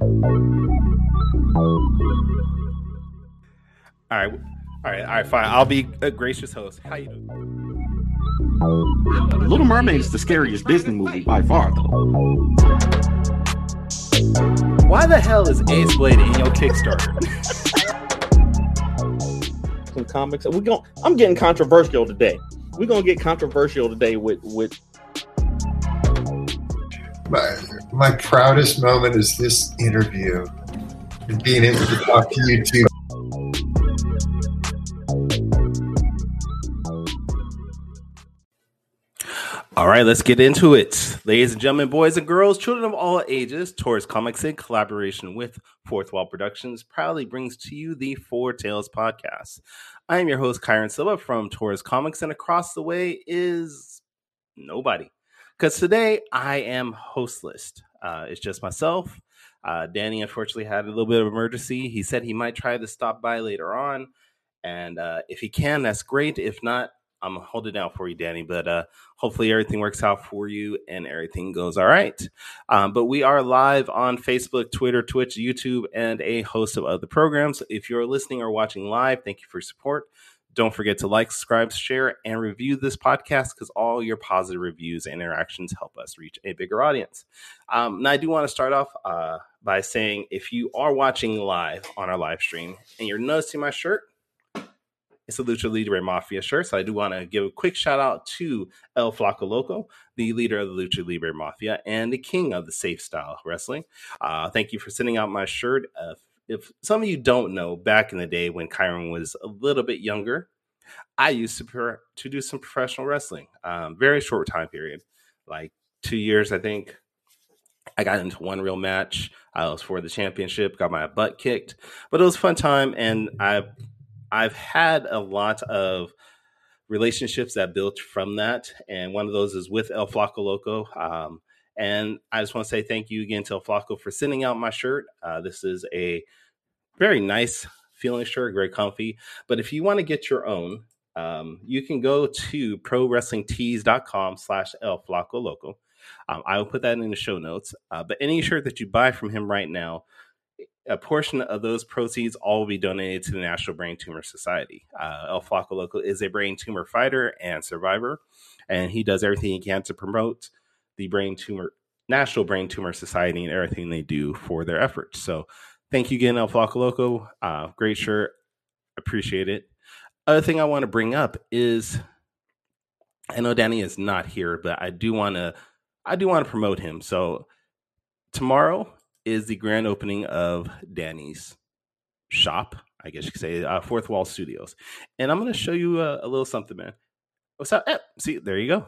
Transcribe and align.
All 0.00 0.08
right, 4.10 4.32
all 4.32 4.38
right, 4.84 5.00
all 5.00 5.06
right, 5.06 5.26
fine. 5.26 5.44
I'll 5.44 5.64
be 5.64 5.88
a 6.00 6.10
gracious 6.10 6.52
host. 6.52 6.80
How 6.84 6.94
you 6.96 7.06
doing? 7.06 7.58
Little 9.48 9.66
Mermaid 9.66 10.00
is 10.00 10.12
the 10.12 10.18
scariest 10.18 10.66
Disney 10.66 10.94
movie 10.94 11.20
by 11.20 11.42
far, 11.42 11.74
though. 11.74 11.82
Why 14.86 15.06
the 15.06 15.20
hell 15.20 15.48
is 15.48 15.62
Ace 15.68 15.96
Blade 15.96 16.18
in 16.18 16.32
your 16.34 16.46
Kickstarter? 16.48 17.14
Some 19.92 20.04
comics. 20.04 20.46
We 20.46 20.60
going 20.60 20.82
I'm 21.02 21.16
getting 21.16 21.34
controversial 21.34 22.06
today. 22.06 22.38
We're 22.74 22.86
gonna 22.86 23.02
get 23.02 23.20
controversial 23.20 23.88
today 23.88 24.16
with 24.16 24.38
with. 24.44 24.78
My, 27.28 27.56
my 27.92 28.10
proudest 28.16 28.82
moment 28.82 29.16
is 29.16 29.36
this 29.36 29.74
interview 29.78 30.44
and 31.28 31.42
being 31.42 31.64
able 31.64 31.84
to 31.86 31.96
talk 32.04 32.30
to 32.30 32.40
you 32.46 32.62
two 32.64 32.86
All 39.76 39.86
right, 39.86 40.04
let's 40.04 40.22
get 40.22 40.40
into 40.40 40.74
it. 40.74 41.18
Ladies 41.24 41.52
and 41.52 41.60
gentlemen, 41.60 41.88
boys 41.88 42.16
and 42.16 42.26
girls, 42.26 42.58
children 42.58 42.84
of 42.84 42.94
all 42.94 43.22
ages, 43.28 43.72
Taurus 43.72 44.06
Comics 44.06 44.42
in 44.42 44.56
collaboration 44.56 45.36
with 45.36 45.56
Fourth 45.86 46.12
Wall 46.12 46.26
Productions 46.26 46.82
proudly 46.82 47.24
brings 47.24 47.56
to 47.58 47.76
you 47.76 47.94
the 47.94 48.16
Four 48.16 48.52
Tales 48.52 48.88
podcast. 48.88 49.60
I 50.08 50.18
am 50.18 50.26
your 50.26 50.38
host, 50.38 50.62
Kyrun 50.62 50.90
Silva 50.90 51.16
from 51.16 51.48
Taurus 51.48 51.80
Comics, 51.80 52.22
and 52.22 52.32
across 52.32 52.74
the 52.74 52.82
way 52.82 53.22
is 53.24 54.02
nobody. 54.56 55.08
Because 55.58 55.76
today 55.76 56.20
I 56.30 56.58
am 56.58 56.92
hostless. 56.94 57.72
Uh, 58.00 58.26
it's 58.28 58.40
just 58.40 58.62
myself. 58.62 59.20
Uh, 59.64 59.86
Danny 59.86 60.22
unfortunately 60.22 60.64
had 60.64 60.84
a 60.84 60.88
little 60.88 61.06
bit 61.06 61.20
of 61.20 61.26
emergency. 61.26 61.88
He 61.88 62.04
said 62.04 62.22
he 62.22 62.32
might 62.32 62.54
try 62.54 62.78
to 62.78 62.86
stop 62.86 63.20
by 63.20 63.40
later 63.40 63.74
on. 63.74 64.08
And 64.62 65.00
uh, 65.00 65.22
if 65.28 65.40
he 65.40 65.48
can, 65.48 65.82
that's 65.82 66.04
great. 66.04 66.38
If 66.38 66.62
not, 66.62 66.90
I'm 67.20 67.34
gonna 67.34 67.44
hold 67.44 67.66
it 67.66 67.72
down 67.72 67.90
for 67.90 68.06
you, 68.06 68.14
Danny. 68.14 68.44
But 68.44 68.68
uh, 68.68 68.84
hopefully 69.16 69.50
everything 69.50 69.80
works 69.80 70.04
out 70.04 70.24
for 70.26 70.46
you 70.46 70.78
and 70.88 71.08
everything 71.08 71.50
goes 71.50 71.76
all 71.76 71.86
right. 71.86 72.20
Um, 72.68 72.92
but 72.92 73.06
we 73.06 73.24
are 73.24 73.42
live 73.42 73.90
on 73.90 74.16
Facebook, 74.16 74.70
Twitter, 74.70 75.02
Twitch, 75.02 75.36
YouTube, 75.36 75.86
and 75.92 76.20
a 76.20 76.42
host 76.42 76.76
of 76.76 76.84
other 76.84 77.08
programs. 77.08 77.64
If 77.68 77.90
you're 77.90 78.06
listening 78.06 78.42
or 78.42 78.52
watching 78.52 78.84
live, 78.84 79.24
thank 79.24 79.40
you 79.40 79.48
for 79.48 79.58
your 79.58 79.62
support. 79.62 80.04
Don't 80.58 80.74
forget 80.74 80.98
to 80.98 81.06
like, 81.06 81.30
subscribe, 81.30 81.70
share, 81.70 82.16
and 82.24 82.40
review 82.40 82.74
this 82.74 82.96
podcast 82.96 83.54
because 83.54 83.70
all 83.76 84.02
your 84.02 84.16
positive 84.16 84.60
reviews 84.60 85.06
and 85.06 85.22
interactions 85.22 85.72
help 85.78 85.96
us 85.96 86.18
reach 86.18 86.36
a 86.42 86.52
bigger 86.52 86.82
audience. 86.82 87.26
Um, 87.72 88.02
now, 88.02 88.10
I 88.10 88.16
do 88.16 88.28
want 88.28 88.42
to 88.42 88.48
start 88.48 88.72
off 88.72 88.88
uh, 89.04 89.38
by 89.62 89.82
saying 89.82 90.26
if 90.32 90.52
you 90.52 90.68
are 90.74 90.92
watching 90.92 91.36
live 91.36 91.84
on 91.96 92.10
our 92.10 92.18
live 92.18 92.40
stream 92.40 92.74
and 92.98 93.06
you're 93.06 93.20
noticing 93.20 93.60
my 93.60 93.70
shirt, 93.70 94.02
it's 95.28 95.38
a 95.38 95.44
Lucha 95.44 95.72
Libre 95.72 96.02
Mafia 96.02 96.42
shirt. 96.42 96.66
So 96.66 96.76
I 96.76 96.82
do 96.82 96.92
want 96.92 97.14
to 97.14 97.24
give 97.24 97.44
a 97.44 97.50
quick 97.52 97.76
shout 97.76 98.00
out 98.00 98.26
to 98.38 98.68
El 98.96 99.12
Flaco 99.12 99.42
Loco, 99.42 99.86
the 100.16 100.32
leader 100.32 100.58
of 100.58 100.66
the 100.66 100.74
Lucha 100.74 101.06
Libre 101.06 101.32
Mafia 101.32 101.78
and 101.86 102.12
the 102.12 102.18
king 102.18 102.52
of 102.52 102.66
the 102.66 102.72
safe 102.72 103.00
style 103.00 103.38
wrestling. 103.44 103.84
Uh, 104.20 104.50
thank 104.50 104.72
you 104.72 104.80
for 104.80 104.90
sending 104.90 105.18
out 105.18 105.30
my 105.30 105.44
shirt. 105.44 105.84
Uh, 105.96 106.14
if 106.48 106.70
some 106.82 107.02
of 107.02 107.08
you 107.08 107.16
don't 107.16 107.54
know, 107.54 107.76
back 107.76 108.12
in 108.12 108.18
the 108.18 108.26
day 108.26 108.50
when 108.50 108.68
Kyrun 108.68 109.10
was 109.10 109.36
a 109.42 109.46
little 109.46 109.82
bit 109.82 110.00
younger, 110.00 110.48
I 111.16 111.30
used 111.30 111.58
to 111.58 111.96
to 112.16 112.28
do 112.28 112.40
some 112.40 112.58
professional 112.58 113.06
wrestling. 113.06 113.48
Um, 113.62 113.96
very 113.98 114.20
short 114.20 114.48
time 114.48 114.68
period, 114.68 115.02
like 115.46 115.72
two 116.02 116.16
years, 116.16 116.52
I 116.52 116.58
think. 116.58 116.96
I 117.96 118.04
got 118.04 118.20
into 118.20 118.42
one 118.42 118.60
real 118.60 118.76
match. 118.76 119.30
I 119.54 119.68
was 119.68 119.82
for 119.82 120.00
the 120.00 120.10
championship, 120.10 120.78
got 120.78 120.90
my 120.90 121.06
butt 121.06 121.38
kicked, 121.38 121.76
but 122.10 122.20
it 122.20 122.24
was 122.24 122.36
fun 122.36 122.54
time, 122.54 122.94
and 122.96 123.30
I 123.40 123.62
I've 124.30 124.54
had 124.54 125.06
a 125.06 125.18
lot 125.18 125.62
of 125.64 126.12
relationships 126.88 127.54
that 127.54 127.74
built 127.74 127.98
from 127.98 128.36
that, 128.36 128.72
and 128.88 129.12
one 129.12 129.26
of 129.26 129.32
those 129.32 129.54
is 129.54 129.70
with 129.70 129.90
El 129.90 130.06
Flaco 130.06 130.38
Loco. 130.38 130.86
Um, 130.96 131.40
and 131.76 132.18
I 132.32 132.40
just 132.40 132.54
want 132.54 132.66
to 132.66 132.68
say 132.68 132.82
thank 132.82 133.08
you 133.08 133.22
again 133.22 133.44
to 133.44 133.54
El 133.54 133.62
Flaco 133.62 133.98
for 133.98 134.10
sending 134.10 134.44
out 134.44 134.58
my 134.58 134.70
shirt. 134.70 135.06
Uh, 135.22 135.40
this 135.40 135.62
is 135.64 135.86
a 135.94 136.22
very 136.98 137.20
nice 137.20 137.66
feeling 137.92 138.24
shirt, 138.24 138.54
very 138.54 138.68
comfy. 138.68 139.18
But 139.46 139.60
if 139.60 139.72
you 139.72 139.82
want 139.82 139.98
to 139.98 140.04
get 140.04 140.30
your 140.30 140.46
own, 140.46 140.84
um, 141.16 141.60
you 141.64 141.82
can 141.82 142.00
go 142.00 142.26
to 142.26 142.78
prowrestlingtees.com 142.78 144.36
slash 144.36 144.74
El 144.82 145.02
Flaco 145.02 145.42
Loco. 145.42 145.78
Um, 146.28 146.42
I 146.46 146.58
will 146.58 146.66
put 146.66 146.82
that 146.82 146.98
in 146.98 147.10
the 147.10 147.16
show 147.16 147.38
notes. 147.38 147.74
Uh, 147.90 148.04
but 148.04 148.18
any 148.20 148.40
shirt 148.40 148.64
that 148.64 148.80
you 148.80 148.86
buy 148.86 149.10
from 149.10 149.30
him 149.30 149.50
right 149.50 149.68
now, 149.68 150.04
a 150.88 150.96
portion 150.96 151.42
of 151.42 151.60
those 151.60 151.84
proceeds 151.84 152.34
all 152.36 152.60
will 152.60 152.66
be 152.66 152.78
donated 152.78 153.22
to 153.24 153.32
the 153.32 153.38
National 153.38 153.76
Brain 153.76 153.96
Tumor 153.96 154.22
Society. 154.22 154.86
Uh, 154.98 155.26
El 155.28 155.42
Flaco 155.42 155.72
Loco 155.72 155.98
is 155.98 156.22
a 156.22 156.28
brain 156.28 156.56
tumor 156.56 156.86
fighter 156.86 157.34
and 157.42 157.62
survivor, 157.62 158.20
and 158.68 158.90
he 158.90 159.02
does 159.02 159.22
everything 159.22 159.50
he 159.50 159.60
can 159.60 159.82
to 159.82 159.94
promote 159.94 160.48
the 160.96 161.08
brain 161.08 161.36
tumor 161.36 161.72
National 162.08 162.44
Brain 162.44 162.68
Tumor 162.68 162.94
Society 162.94 163.44
and 163.44 163.52
everything 163.52 163.90
they 163.90 164.00
do 164.00 164.32
for 164.32 164.64
their 164.64 164.80
efforts. 164.80 165.20
So, 165.20 165.46
thank 165.90 166.10
you 166.10 166.16
again, 166.16 166.38
El 166.38 166.48
Flaco 166.48 166.76
Loco. 166.76 167.28
Uh, 167.40 167.68
great 167.76 167.96
shirt, 167.96 168.32
appreciate 168.96 169.48
it. 169.48 169.68
Other 170.26 170.40
thing 170.40 170.60
I 170.60 170.64
want 170.64 170.82
to 170.82 170.88
bring 170.88 171.14
up 171.14 171.36
is, 171.50 171.98
I 173.30 173.40
know 173.40 173.54
Danny 173.54 173.80
is 173.80 173.98
not 173.98 174.26
here, 174.26 174.58
but 174.58 174.80
I 174.82 174.90
do 174.90 175.12
want 175.12 175.36
to, 175.36 175.54
I 176.04 176.16
do 176.16 176.28
want 176.28 176.44
to 176.44 176.50
promote 176.50 176.78
him. 176.78 177.00
So 177.00 177.46
tomorrow 178.32 178.92
is 179.24 179.46
the 179.46 179.56
grand 179.56 179.86
opening 179.86 180.26
of 180.26 180.68
Danny's 180.92 181.56
shop, 182.28 182.76
I 183.02 183.10
guess 183.10 183.24
you 183.24 183.32
could 183.32 183.40
say, 183.40 183.64
uh, 183.64 183.80
Fourth 183.80 184.08
Wall 184.08 184.24
Studios. 184.24 184.76
And 185.18 185.30
I'm 185.30 185.38
going 185.38 185.52
to 185.52 185.58
show 185.58 185.72
you 185.72 186.00
a, 186.00 186.20
a, 186.22 186.28
little 186.28 186.44
something, 186.44 186.76
man. 186.76 186.92
What's 187.56 187.72
up? 187.72 187.84
Eh, 187.86 187.98
see, 188.18 188.38
there 188.38 188.58
you 188.58 188.68
go. 188.68 188.86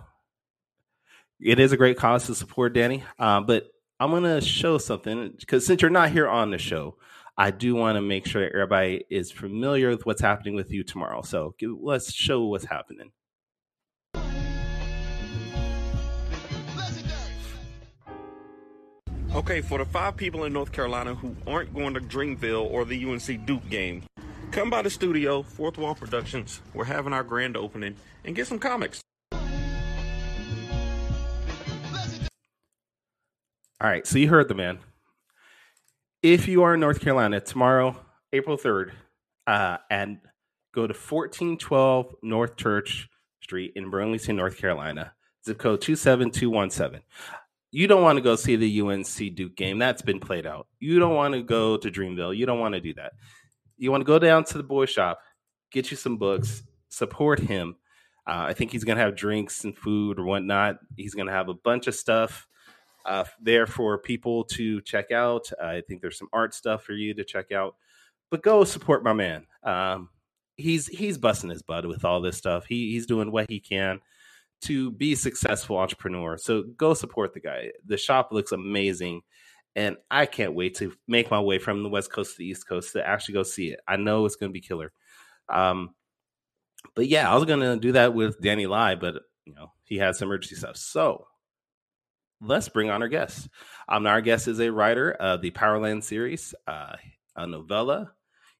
It 1.40 1.58
is 1.58 1.72
a 1.72 1.76
great 1.76 1.96
cause 1.96 2.26
to 2.26 2.34
support 2.34 2.74
Danny, 2.74 3.02
uh, 3.18 3.40
but 3.40 3.70
I'm 4.02 4.22
to 4.22 4.40
show 4.40 4.78
something 4.78 5.34
because 5.38 5.66
since 5.66 5.82
you're 5.82 5.90
not 5.90 6.10
here 6.10 6.26
on 6.26 6.50
the 6.50 6.56
show, 6.56 6.96
I 7.36 7.50
do 7.50 7.74
want 7.74 7.96
to 7.96 8.00
make 8.00 8.26
sure 8.26 8.42
everybody 8.42 9.04
is 9.10 9.30
familiar 9.30 9.90
with 9.90 10.06
what's 10.06 10.22
happening 10.22 10.54
with 10.54 10.70
you 10.70 10.82
tomorrow. 10.82 11.20
So 11.20 11.54
let's 11.82 12.10
show 12.10 12.46
what's 12.46 12.64
happening. 12.64 13.12
Okay, 19.34 19.60
for 19.60 19.76
the 19.76 19.84
five 19.84 20.16
people 20.16 20.44
in 20.44 20.54
North 20.54 20.72
Carolina 20.72 21.14
who 21.14 21.36
aren't 21.46 21.74
going 21.74 21.92
to 21.92 22.00
Dreamville 22.00 22.70
or 22.70 22.86
the 22.86 23.04
UNC 23.04 23.44
Duke 23.44 23.68
game, 23.68 24.02
come 24.50 24.70
by 24.70 24.80
the 24.80 24.90
studio, 24.90 25.42
Fourth 25.42 25.76
Wall 25.76 25.94
Productions. 25.94 26.62
We're 26.72 26.84
having 26.84 27.12
our 27.12 27.22
grand 27.22 27.54
opening 27.54 27.96
and 28.24 28.34
get 28.34 28.46
some 28.46 28.58
comics. 28.58 29.02
All 33.80 33.88
right, 33.88 34.06
so 34.06 34.18
you 34.18 34.28
heard 34.28 34.48
the 34.48 34.54
man. 34.54 34.78
If 36.22 36.48
you 36.48 36.62
are 36.64 36.74
in 36.74 36.80
North 36.80 37.00
Carolina 37.00 37.40
tomorrow, 37.40 37.96
April 38.32 38.58
3rd, 38.58 38.92
uh, 39.46 39.78
and 39.90 40.18
go 40.74 40.86
to 40.86 40.92
1412 40.92 42.14
North 42.22 42.56
Church 42.56 43.08
Street 43.42 43.72
in 43.76 43.90
Burlington, 43.90 44.36
North 44.36 44.58
Carolina, 44.58 45.14
zip 45.46 45.58
code 45.58 45.80
27217 45.80 47.00
you 47.72 47.86
don't 47.86 48.02
want 48.02 48.16
to 48.16 48.22
go 48.22 48.36
see 48.36 48.56
the 48.56 48.80
UNC 48.80 49.34
Duke 49.34 49.56
game. 49.56 49.78
That's 49.78 50.02
been 50.02 50.20
played 50.20 50.46
out. 50.46 50.66
You 50.80 50.98
don't 50.98 51.14
want 51.14 51.34
to 51.34 51.42
go 51.42 51.76
to 51.76 51.90
Dreamville. 51.90 52.36
You 52.36 52.46
don't 52.46 52.58
want 52.58 52.74
to 52.74 52.80
do 52.80 52.94
that. 52.94 53.12
You 53.76 53.90
want 53.90 54.02
to 54.02 54.06
go 54.06 54.18
down 54.18 54.44
to 54.44 54.58
the 54.58 54.64
boy 54.64 54.86
shop, 54.86 55.20
get 55.70 55.90
you 55.90 55.96
some 55.96 56.16
books, 56.16 56.62
support 56.88 57.38
him. 57.38 57.76
Uh, 58.26 58.44
I 58.48 58.54
think 58.54 58.72
he's 58.72 58.84
going 58.84 58.98
to 58.98 59.04
have 59.04 59.16
drinks 59.16 59.64
and 59.64 59.76
food 59.76 60.18
or 60.18 60.24
whatnot. 60.24 60.76
He's 60.96 61.14
going 61.14 61.26
to 61.26 61.32
have 61.32 61.48
a 61.48 61.54
bunch 61.54 61.86
of 61.86 61.94
stuff 61.94 62.46
uh, 63.04 63.24
there 63.40 63.66
for 63.66 63.98
people 63.98 64.44
to 64.44 64.80
check 64.82 65.10
out. 65.10 65.50
Uh, 65.60 65.66
I 65.66 65.82
think 65.86 66.00
there's 66.00 66.18
some 66.18 66.28
art 66.32 66.54
stuff 66.54 66.82
for 66.84 66.92
you 66.92 67.14
to 67.14 67.24
check 67.24 67.52
out. 67.52 67.76
But 68.30 68.42
go 68.42 68.64
support 68.64 69.02
my 69.02 69.12
man. 69.12 69.46
Um, 69.64 70.08
he's 70.56 70.86
he's 70.86 71.18
busting 71.18 71.50
his 71.50 71.62
butt 71.62 71.86
with 71.86 72.04
all 72.04 72.20
this 72.20 72.36
stuff. 72.36 72.66
He 72.66 72.92
he's 72.92 73.06
doing 73.06 73.32
what 73.32 73.50
he 73.50 73.60
can 73.60 74.00
to 74.62 74.90
be 74.90 75.14
successful 75.14 75.78
entrepreneur. 75.78 76.36
So 76.36 76.64
go 76.76 76.94
support 76.94 77.32
the 77.32 77.40
guy. 77.40 77.70
The 77.86 77.96
shop 77.96 78.30
looks 78.30 78.52
amazing. 78.52 79.22
And 79.76 79.96
I 80.10 80.26
can't 80.26 80.54
wait 80.54 80.76
to 80.76 80.92
make 81.06 81.30
my 81.30 81.40
way 81.40 81.58
from 81.58 81.82
the 81.82 81.88
West 81.88 82.12
Coast 82.12 82.32
to 82.32 82.38
the 82.38 82.46
East 82.46 82.68
Coast 82.68 82.92
to 82.92 83.06
actually 83.06 83.34
go 83.34 83.42
see 83.44 83.68
it. 83.68 83.80
I 83.86 83.96
know 83.96 84.26
it's 84.26 84.36
going 84.36 84.50
to 84.50 84.52
be 84.52 84.60
killer. 84.60 84.92
Um, 85.48 85.94
but 86.94 87.06
yeah, 87.06 87.30
I 87.30 87.36
was 87.36 87.44
going 87.44 87.60
to 87.60 87.76
do 87.76 87.92
that 87.92 88.12
with 88.12 88.40
Danny 88.40 88.66
Lai, 88.66 88.96
but 88.96 89.22
you 89.44 89.54
know 89.54 89.72
he 89.84 89.96
had 89.96 90.16
some 90.16 90.28
emergency 90.28 90.56
stuff. 90.56 90.76
So 90.76 91.26
let's 92.40 92.68
bring 92.68 92.90
on 92.90 93.02
our 93.02 93.08
guest. 93.08 93.48
Um, 93.88 94.06
our 94.06 94.20
guest 94.20 94.48
is 94.48 94.60
a 94.60 94.72
writer 94.72 95.12
of 95.12 95.42
the 95.42 95.50
Powerland 95.50 96.02
series, 96.04 96.54
uh, 96.66 96.96
a 97.36 97.46
novella. 97.46 98.12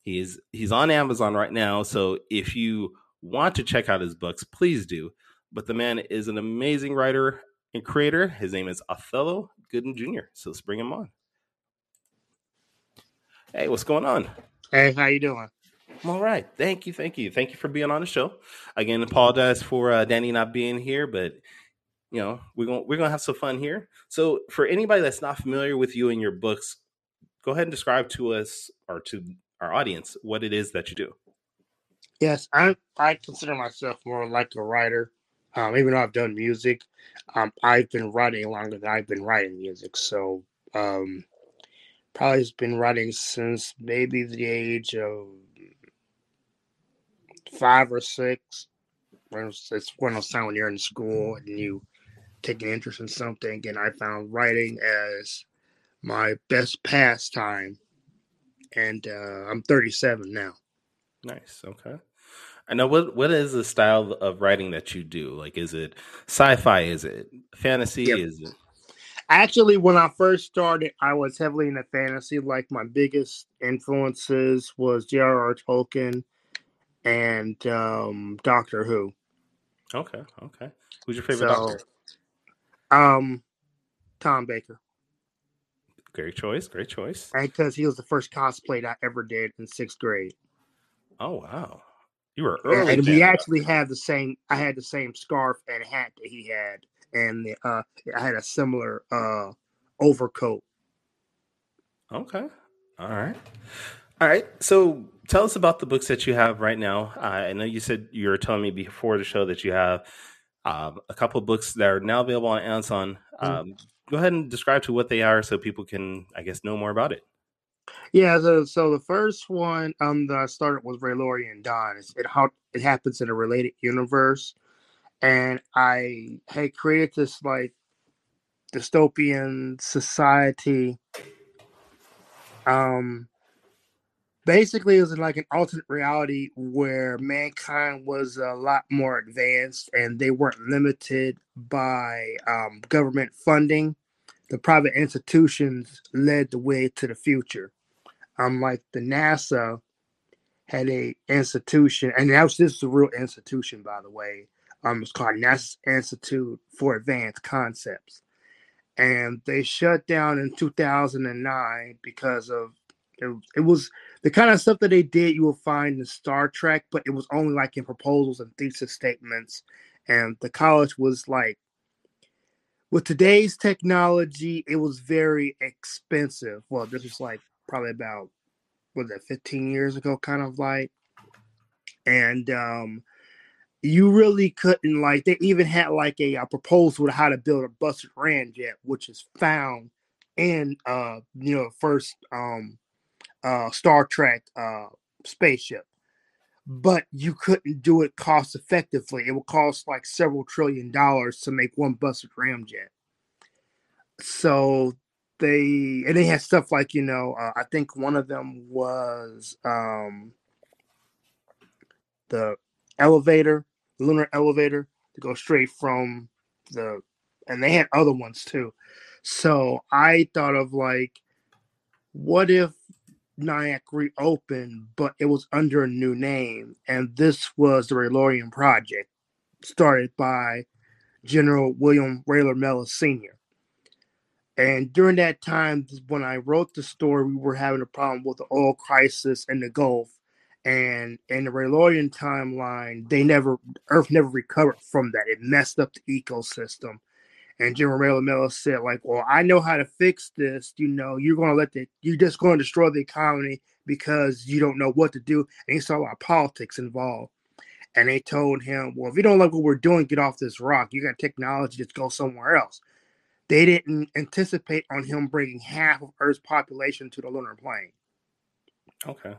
He's 0.02 0.40
he's 0.52 0.72
on 0.72 0.90
Amazon 0.90 1.34
right 1.34 1.52
now. 1.52 1.82
So 1.82 2.18
if 2.30 2.56
you 2.56 2.94
want 3.22 3.56
to 3.56 3.62
check 3.62 3.88
out 3.88 4.00
his 4.00 4.14
books, 4.14 4.44
please 4.44 4.86
do 4.86 5.12
but 5.52 5.66
the 5.66 5.74
man 5.74 5.98
is 5.98 6.28
an 6.28 6.38
amazing 6.38 6.94
writer 6.94 7.42
and 7.74 7.84
creator. 7.84 8.28
His 8.28 8.52
name 8.52 8.68
is 8.68 8.82
Othello 8.88 9.50
Gooden 9.72 9.96
Jr. 9.96 10.26
So 10.32 10.50
let's 10.50 10.60
bring 10.60 10.78
him 10.78 10.92
on. 10.92 11.10
Hey, 13.52 13.68
what's 13.68 13.84
going 13.84 14.04
on? 14.04 14.28
Hey, 14.70 14.92
how 14.92 15.06
you 15.06 15.18
doing? 15.18 15.48
I'm 16.04 16.10
all 16.10 16.20
right. 16.20 16.46
Thank 16.56 16.86
you, 16.86 16.92
thank 16.92 17.18
you, 17.18 17.30
thank 17.30 17.50
you 17.50 17.56
for 17.56 17.68
being 17.68 17.90
on 17.90 18.00
the 18.00 18.06
show. 18.06 18.34
Again, 18.76 19.02
apologize 19.02 19.62
for 19.62 19.90
uh, 19.90 20.04
Danny 20.04 20.30
not 20.32 20.52
being 20.52 20.78
here, 20.78 21.06
but 21.06 21.32
you 22.10 22.20
know 22.20 22.40
we're 22.56 22.66
gonna 22.66 22.82
we're 22.82 22.96
gonna 22.96 23.10
have 23.10 23.20
some 23.20 23.34
fun 23.34 23.58
here. 23.58 23.88
So, 24.08 24.40
for 24.50 24.66
anybody 24.66 25.02
that's 25.02 25.22
not 25.22 25.38
familiar 25.38 25.76
with 25.76 25.96
you 25.96 26.10
and 26.10 26.20
your 26.20 26.32
books, 26.32 26.76
go 27.42 27.52
ahead 27.52 27.62
and 27.62 27.70
describe 27.70 28.08
to 28.10 28.34
us 28.34 28.70
or 28.88 29.00
to 29.00 29.22
our 29.60 29.72
audience 29.72 30.16
what 30.22 30.42
it 30.42 30.52
is 30.52 30.72
that 30.72 30.90
you 30.90 30.96
do. 30.96 31.12
Yes, 32.20 32.48
I 32.52 32.76
I 32.98 33.14
consider 33.14 33.54
myself 33.54 33.98
more 34.04 34.28
like 34.28 34.52
a 34.56 34.62
writer. 34.62 35.12
Um, 35.56 35.76
even 35.76 35.92
though 35.92 36.02
I've 36.02 36.12
done 36.12 36.34
music, 36.34 36.82
um, 37.34 37.52
I've 37.62 37.90
been 37.90 38.12
writing 38.12 38.48
longer 38.48 38.78
than 38.78 38.88
I've 38.88 39.08
been 39.08 39.22
writing 39.22 39.58
music. 39.58 39.96
So 39.96 40.44
um, 40.74 41.24
probably 42.14 42.38
has 42.38 42.52
been 42.52 42.76
writing 42.76 43.10
since 43.10 43.74
maybe 43.80 44.22
the 44.22 44.44
age 44.44 44.94
of 44.94 45.26
five 47.58 47.90
or 47.92 48.00
six. 48.00 48.68
When 49.30 49.46
it's, 49.46 49.70
it's 49.72 49.92
one 49.98 50.12
of 50.12 50.16
those 50.16 50.28
times 50.28 50.46
when 50.46 50.56
you're 50.56 50.68
in 50.68 50.78
school 50.78 51.36
and 51.36 51.48
you 51.48 51.82
take 52.42 52.62
an 52.62 52.72
interest 52.72 53.00
in 53.00 53.08
something, 53.08 53.62
and 53.66 53.78
I 53.78 53.90
found 53.98 54.32
writing 54.32 54.78
as 54.80 55.44
my 56.02 56.34
best 56.48 56.82
pastime. 56.82 57.78
And 58.76 59.06
uh, 59.06 59.48
I'm 59.50 59.62
37 59.62 60.32
now. 60.32 60.52
Nice. 61.24 61.62
Okay. 61.64 61.96
I 62.68 62.74
know 62.74 62.86
what 62.86 63.16
what 63.16 63.32
is 63.32 63.52
the 63.52 63.64
style 63.64 64.12
of 64.12 64.40
writing 64.40 64.70
that 64.70 64.94
you 64.94 65.02
do? 65.02 65.30
Like, 65.34 65.58
is 65.58 65.74
it 65.74 65.96
sci-fi? 66.28 66.82
Is 66.82 67.04
it 67.04 67.28
fantasy? 67.56 68.04
Yep. 68.04 68.18
Is 68.18 68.40
it 68.40 68.50
Actually, 69.28 69.76
when 69.76 69.96
I 69.96 70.08
first 70.16 70.46
started, 70.46 70.92
I 71.00 71.14
was 71.14 71.38
heavily 71.38 71.68
into 71.68 71.84
fantasy. 71.92 72.40
Like 72.40 72.66
my 72.70 72.82
biggest 72.84 73.46
influences 73.62 74.72
was 74.76 75.06
J.R.R. 75.06 75.54
Tolkien 75.54 76.24
and 77.04 77.64
um, 77.66 78.38
Doctor 78.42 78.82
Who. 78.84 79.12
okay? 79.94 80.22
Okay. 80.42 80.70
Who's 81.06 81.16
your 81.16 81.24
favorite 81.24 81.48
So, 81.48 81.54
doctor? 81.54 81.80
Um, 82.90 83.42
Tom 84.20 84.46
Baker, 84.46 84.80
Great 86.12 86.34
choice. 86.34 86.66
Great 86.66 86.88
choice. 86.88 87.30
because 87.32 87.76
he 87.76 87.86
was 87.86 87.96
the 87.96 88.02
first 88.02 88.32
cosplay 88.32 88.82
that 88.82 88.98
I 89.02 89.06
ever 89.06 89.22
did 89.22 89.52
in 89.58 89.66
sixth 89.66 89.98
grade. 89.98 90.34
Oh 91.20 91.36
wow, 91.36 91.82
you 92.36 92.44
were 92.44 92.58
early. 92.64 92.94
and 92.94 93.06
we 93.06 93.22
actually 93.22 93.62
had 93.62 93.88
the 93.88 93.96
same. 93.96 94.36
I 94.48 94.56
had 94.56 94.76
the 94.76 94.82
same 94.82 95.14
scarf 95.14 95.58
and 95.68 95.84
hat 95.84 96.12
that 96.16 96.28
he 96.28 96.48
had, 96.48 96.80
and 97.12 97.46
the, 97.46 97.56
uh, 97.68 97.82
I 98.16 98.20
had 98.20 98.34
a 98.34 98.42
similar 98.42 99.02
uh 99.12 99.52
overcoat. 100.00 100.62
Okay. 102.12 102.46
All 102.98 103.08
right. 103.08 103.36
All 104.20 104.28
right. 104.28 104.46
So 104.60 105.04
tell 105.28 105.44
us 105.44 105.56
about 105.56 105.78
the 105.78 105.86
books 105.86 106.08
that 106.08 106.26
you 106.26 106.34
have 106.34 106.60
right 106.60 106.78
now. 106.78 107.12
Uh, 107.16 107.20
I 107.20 107.52
know 107.52 107.64
you 107.64 107.80
said 107.80 108.08
you 108.10 108.28
were 108.28 108.36
telling 108.36 108.62
me 108.62 108.70
before 108.70 109.16
the 109.16 109.24
show 109.24 109.46
that 109.46 109.62
you 109.62 109.72
have 109.72 110.04
um, 110.64 111.00
a 111.08 111.14
couple 111.14 111.38
of 111.38 111.46
books 111.46 111.72
that 111.74 111.88
are 111.88 112.00
now 112.00 112.20
available 112.20 112.48
on 112.48 112.62
Amazon. 112.62 113.18
Um, 113.38 113.76
go 114.10 114.18
ahead 114.18 114.32
and 114.32 114.50
describe 114.50 114.82
to 114.82 114.92
what 114.92 115.08
they 115.08 115.22
are 115.22 115.42
so 115.42 115.56
people 115.56 115.84
can, 115.84 116.26
I 116.36 116.42
guess, 116.42 116.64
know 116.64 116.76
more 116.76 116.90
about 116.90 117.12
it. 117.12 117.22
Yeah, 118.12 118.38
so, 118.40 118.64
so 118.64 118.90
the 118.90 119.00
first 119.00 119.48
one 119.48 119.94
um 120.00 120.26
that 120.26 120.36
I 120.36 120.46
started 120.46 120.84
was 120.84 120.98
Raylorian 120.98 121.62
Dawn. 121.62 121.96
It's, 121.98 122.14
it 122.16 122.26
how 122.26 122.50
it 122.72 122.82
happens 122.82 123.20
in 123.20 123.28
a 123.28 123.34
related 123.34 123.72
universe, 123.80 124.54
and 125.22 125.60
I 125.74 126.40
had 126.48 126.76
created 126.76 127.14
this 127.16 127.42
like 127.42 127.72
dystopian 128.72 129.80
society. 129.80 130.98
Um, 132.66 133.28
basically, 134.52 134.98
it 134.98 135.02
was 135.02 135.18
like 135.18 135.38
an 135.38 135.46
alternate 135.52 135.86
reality 135.88 136.50
where 136.56 137.18
mankind 137.18 138.06
was 138.06 138.38
a 138.38 138.54
lot 138.54 138.84
more 138.90 139.18
advanced, 139.18 139.90
and 139.94 140.18
they 140.18 140.32
weren't 140.32 140.60
limited 140.68 141.38
by 141.56 142.36
um, 142.48 142.82
government 142.88 143.32
funding. 143.34 143.96
The 144.50 144.58
private 144.58 144.94
institutions 144.96 146.02
led 146.14 146.50
the 146.52 146.58
way 146.58 146.90
to 146.96 147.06
the 147.08 147.16
future 147.16 147.72
um 148.38 148.60
like 148.60 148.82
the 148.92 149.00
NASA 149.00 149.80
had 150.66 150.90
a 150.90 151.14
institution, 151.28 152.12
and 152.18 152.30
that 152.30 152.42
was 152.44 152.56
this 152.56 152.74
is 152.76 152.82
a 152.82 152.88
real 152.88 153.10
institution, 153.18 153.82
by 153.82 154.00
the 154.02 154.10
way. 154.10 154.48
Um, 154.84 155.02
it's 155.02 155.12
called 155.12 155.36
NASA 155.36 155.76
Institute 155.86 156.60
for 156.78 156.96
Advanced 156.96 157.42
Concepts, 157.42 158.22
and 158.98 159.42
they 159.46 159.62
shut 159.62 160.06
down 160.06 160.38
in 160.38 160.54
2009 160.56 161.98
because 162.02 162.50
of 162.50 162.72
it, 163.18 163.36
it 163.56 163.60
was 163.60 163.90
the 164.22 164.30
kind 164.30 164.50
of 164.50 164.60
stuff 164.60 164.78
that 164.80 164.90
they 164.90 165.02
did 165.02 165.34
you 165.34 165.44
will 165.44 165.54
find 165.54 165.98
in 165.98 166.04
Star 166.04 166.48
Trek, 166.48 166.84
but 166.90 167.02
it 167.06 167.10
was 167.10 167.26
only 167.32 167.54
like 167.54 167.76
in 167.76 167.84
proposals 167.84 168.40
and 168.40 168.50
thesis 168.56 168.92
statements, 168.92 169.62
and 170.08 170.36
the 170.40 170.50
college 170.50 170.98
was 170.98 171.28
like. 171.28 171.58
With 172.92 173.04
today's 173.04 173.56
technology, 173.56 174.64
it 174.66 174.74
was 174.74 174.98
very 174.98 175.56
expensive. 175.60 176.64
Well, 176.70 176.86
this 176.86 177.04
was 177.04 177.20
like 177.20 177.40
probably 177.68 177.90
about 177.90 178.30
was 178.94 179.08
that 179.08 179.22
15 179.24 179.70
years 179.70 179.96
ago 179.96 180.18
kind 180.18 180.42
of 180.42 180.58
like 180.58 180.90
and 182.06 182.50
um 182.50 183.02
you 183.82 184.10
really 184.10 184.50
couldn't 184.50 185.00
like 185.00 185.24
they 185.24 185.38
even 185.40 185.66
had 185.66 185.88
like 185.88 186.20
a, 186.20 186.34
a 186.34 186.46
proposal 186.46 187.06
to 187.06 187.12
how 187.12 187.28
to 187.28 187.38
build 187.38 187.64
a 187.64 187.68
Bussard 187.68 188.10
ramjet 188.16 188.72
which 188.82 189.08
is 189.08 189.26
found 189.38 189.90
in 190.36 190.76
uh 190.86 191.20
you 191.34 191.56
know 191.56 191.70
first 191.78 192.16
um 192.32 192.78
uh 193.44 193.70
star 193.70 194.06
trek 194.06 194.44
uh 194.56 194.86
spaceship 195.24 195.84
but 196.66 197.04
you 197.10 197.34
couldn't 197.34 197.82
do 197.82 198.02
it 198.02 198.14
cost 198.14 198.54
effectively. 198.54 199.24
It 199.26 199.32
would 199.32 199.46
cost 199.46 199.88
like 199.88 200.06
several 200.06 200.44
trillion 200.44 200.92
dollars 200.92 201.40
to 201.40 201.50
make 201.50 201.72
one 201.74 201.96
Bussard 201.96 202.28
ramjet. 202.38 202.88
So 204.20 204.92
they 205.40 206.04
and 206.06 206.16
they 206.16 206.24
had 206.24 206.42
stuff 206.42 206.70
like 206.70 206.94
you 206.94 207.02
know 207.02 207.34
uh, 207.40 207.52
i 207.56 207.64
think 207.72 207.96
one 207.96 208.14
of 208.14 208.28
them 208.28 208.66
was 208.68 209.56
um 209.64 210.32
the 212.28 212.54
elevator 212.98 213.64
lunar 213.98 214.28
elevator 214.32 214.86
to 215.14 215.20
go 215.20 215.34
straight 215.34 215.70
from 215.70 216.28
the 216.72 217.00
and 217.48 217.62
they 217.62 217.72
had 217.72 217.88
other 217.92 218.12
ones 218.12 218.44
too. 218.44 218.72
So 219.22 219.80
i 219.90 220.28
thought 220.32 220.54
of 220.54 220.72
like 220.72 221.12
what 222.12 222.50
if 222.50 222.70
NIAC 223.40 223.80
reopened 223.92 224.88
but 224.96 225.14
it 225.18 225.26
was 225.26 225.46
under 225.52 225.84
a 225.84 225.88
new 225.88 226.14
name 226.14 226.76
and 226.88 227.16
this 227.16 227.50
was 227.56 227.88
the 227.88 227.94
raylorian 227.94 228.52
project 228.52 229.08
started 229.62 230.10
by 230.16 230.64
general 231.24 231.74
william 231.78 232.24
rayler 232.28 232.56
mellis 232.56 232.92
sr 232.92 233.38
and 234.60 234.92
during 234.92 235.16
that 235.16 235.40
time, 235.40 235.86
when 236.08 236.22
I 236.22 236.36
wrote 236.36 236.74
the 236.74 236.82
story, 236.82 237.24
we 237.24 237.36
were 237.36 237.54
having 237.54 237.80
a 237.80 237.86
problem 237.86 238.24
with 238.24 238.36
the 238.36 238.46
oil 238.52 238.74
crisis 238.74 239.46
in 239.48 239.60
the 239.60 239.70
Gulf. 239.70 240.10
And 240.66 241.18
in 241.30 241.46
the 241.46 241.50
Raylorian 241.50 242.14
timeline, 242.14 243.08
they 243.08 243.24
never 243.24 243.56
Earth 243.88 244.10
never 244.10 244.28
recovered 244.28 244.78
from 244.80 245.12
that. 245.12 245.24
It 245.28 245.38
messed 245.40 245.78
up 245.78 245.92
the 245.94 246.22
ecosystem. 246.22 246.96
And 247.60 247.76
General 247.76 248.00
Rayler 248.00 248.24
Miller 248.24 248.50
said, 248.50 248.80
like, 248.80 249.00
well, 249.04 249.24
I 249.28 249.42
know 249.42 249.60
how 249.60 249.76
to 249.76 249.84
fix 249.84 250.32
this. 250.36 250.72
You 250.76 250.88
know, 250.88 251.16
you're 251.16 251.36
gonna 251.36 251.54
let 251.54 251.72
the 251.72 251.86
you're 252.00 252.16
just 252.16 252.38
gonna 252.38 252.58
destroy 252.58 252.90
the 252.90 253.00
economy 253.00 253.60
because 253.86 254.46
you 254.46 254.58
don't 254.58 254.78
know 254.78 254.90
what 254.92 255.12
to 255.12 255.20
do. 255.20 255.46
And 255.68 255.74
he 255.74 255.80
saw 255.80 255.98
a 255.98 256.00
lot 256.00 256.12
of 256.12 256.20
politics 256.20 256.78
involved. 256.78 257.30
And 257.94 258.08
they 258.08 258.20
told 258.20 258.62
him, 258.62 258.94
well, 258.96 259.10
if 259.10 259.16
you 259.16 259.22
don't 259.22 259.38
like 259.38 259.52
what 259.52 259.62
we're 259.62 259.74
doing, 259.74 260.06
get 260.06 260.18
off 260.18 260.38
this 260.38 260.60
rock. 260.60 260.88
You 260.92 261.02
got 261.02 261.18
technology, 261.18 261.76
just 261.76 261.94
go 261.94 262.08
somewhere 262.08 262.56
else 262.56 262.80
they 263.50 263.66
didn't 263.66 264.08
anticipate 264.16 264.86
on 264.92 265.04
him 265.04 265.26
bringing 265.26 265.58
half 265.58 266.00
of 266.00 266.10
Earth's 266.20 266.38
population 266.38 267.10
to 267.10 267.20
the 267.20 267.28
lunar 267.28 267.56
plane. 267.56 267.90
Okay. 269.06 269.34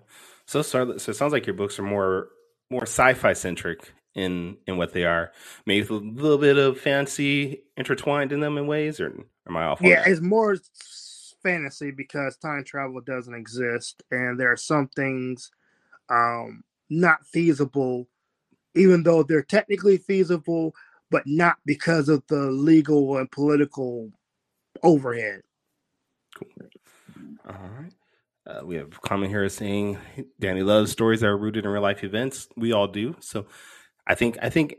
So 0.45 0.61
so 0.61 0.91
it 0.91 0.99
sounds 0.99 1.31
like 1.31 1.47
your 1.47 1.55
books 1.55 1.79
are 1.79 1.83
more 1.83 2.27
more 2.69 2.83
sci-fi 2.83 3.31
centric 3.31 3.93
in 4.15 4.57
in 4.67 4.77
what 4.77 4.93
they 4.93 5.05
are. 5.05 5.31
Maybe 5.65 5.81
with 5.81 5.91
a 5.91 6.05
little 6.05 6.37
bit 6.37 6.57
of 6.57 6.79
fancy 6.79 7.63
intertwined 7.77 8.31
in 8.31 8.39
them 8.39 8.57
in 8.57 8.67
ways, 8.67 8.99
or 8.99 9.13
am 9.47 9.57
I 9.57 9.63
off? 9.63 9.81
Yeah, 9.81 10.03
it's 10.05 10.21
more 10.21 10.57
fantasy 11.43 11.91
because 11.91 12.37
time 12.37 12.63
travel 12.63 13.01
doesn't 13.01 13.33
exist, 13.33 14.03
and 14.11 14.39
there 14.39 14.51
are 14.51 14.57
some 14.57 14.87
things 14.89 15.51
um, 16.09 16.63
not 16.89 17.25
feasible, 17.25 18.07
even 18.75 19.03
though 19.03 19.23
they're 19.23 19.43
technically 19.43 19.97
feasible, 19.97 20.75
but 21.09 21.23
not 21.25 21.57
because 21.65 22.09
of 22.09 22.23
the 22.27 22.51
legal 22.51 23.17
and 23.17 23.31
political 23.31 24.11
overhead. 24.83 25.41
All 27.47 27.69
right. 27.79 27.93
Uh, 28.47 28.65
we 28.65 28.75
have 28.75 28.87
a 28.87 29.07
comment 29.07 29.31
here 29.31 29.47
saying 29.49 29.97
Danny 30.39 30.63
loves 30.63 30.91
stories 30.91 31.21
that 31.21 31.27
are 31.27 31.37
rooted 31.37 31.63
in 31.63 31.71
real 31.71 31.81
life 31.81 32.03
events. 32.03 32.47
We 32.57 32.73
all 32.73 32.87
do. 32.87 33.15
So, 33.19 33.45
I 34.11 34.15
think 34.15 34.37
I 34.41 34.49
think 34.49 34.75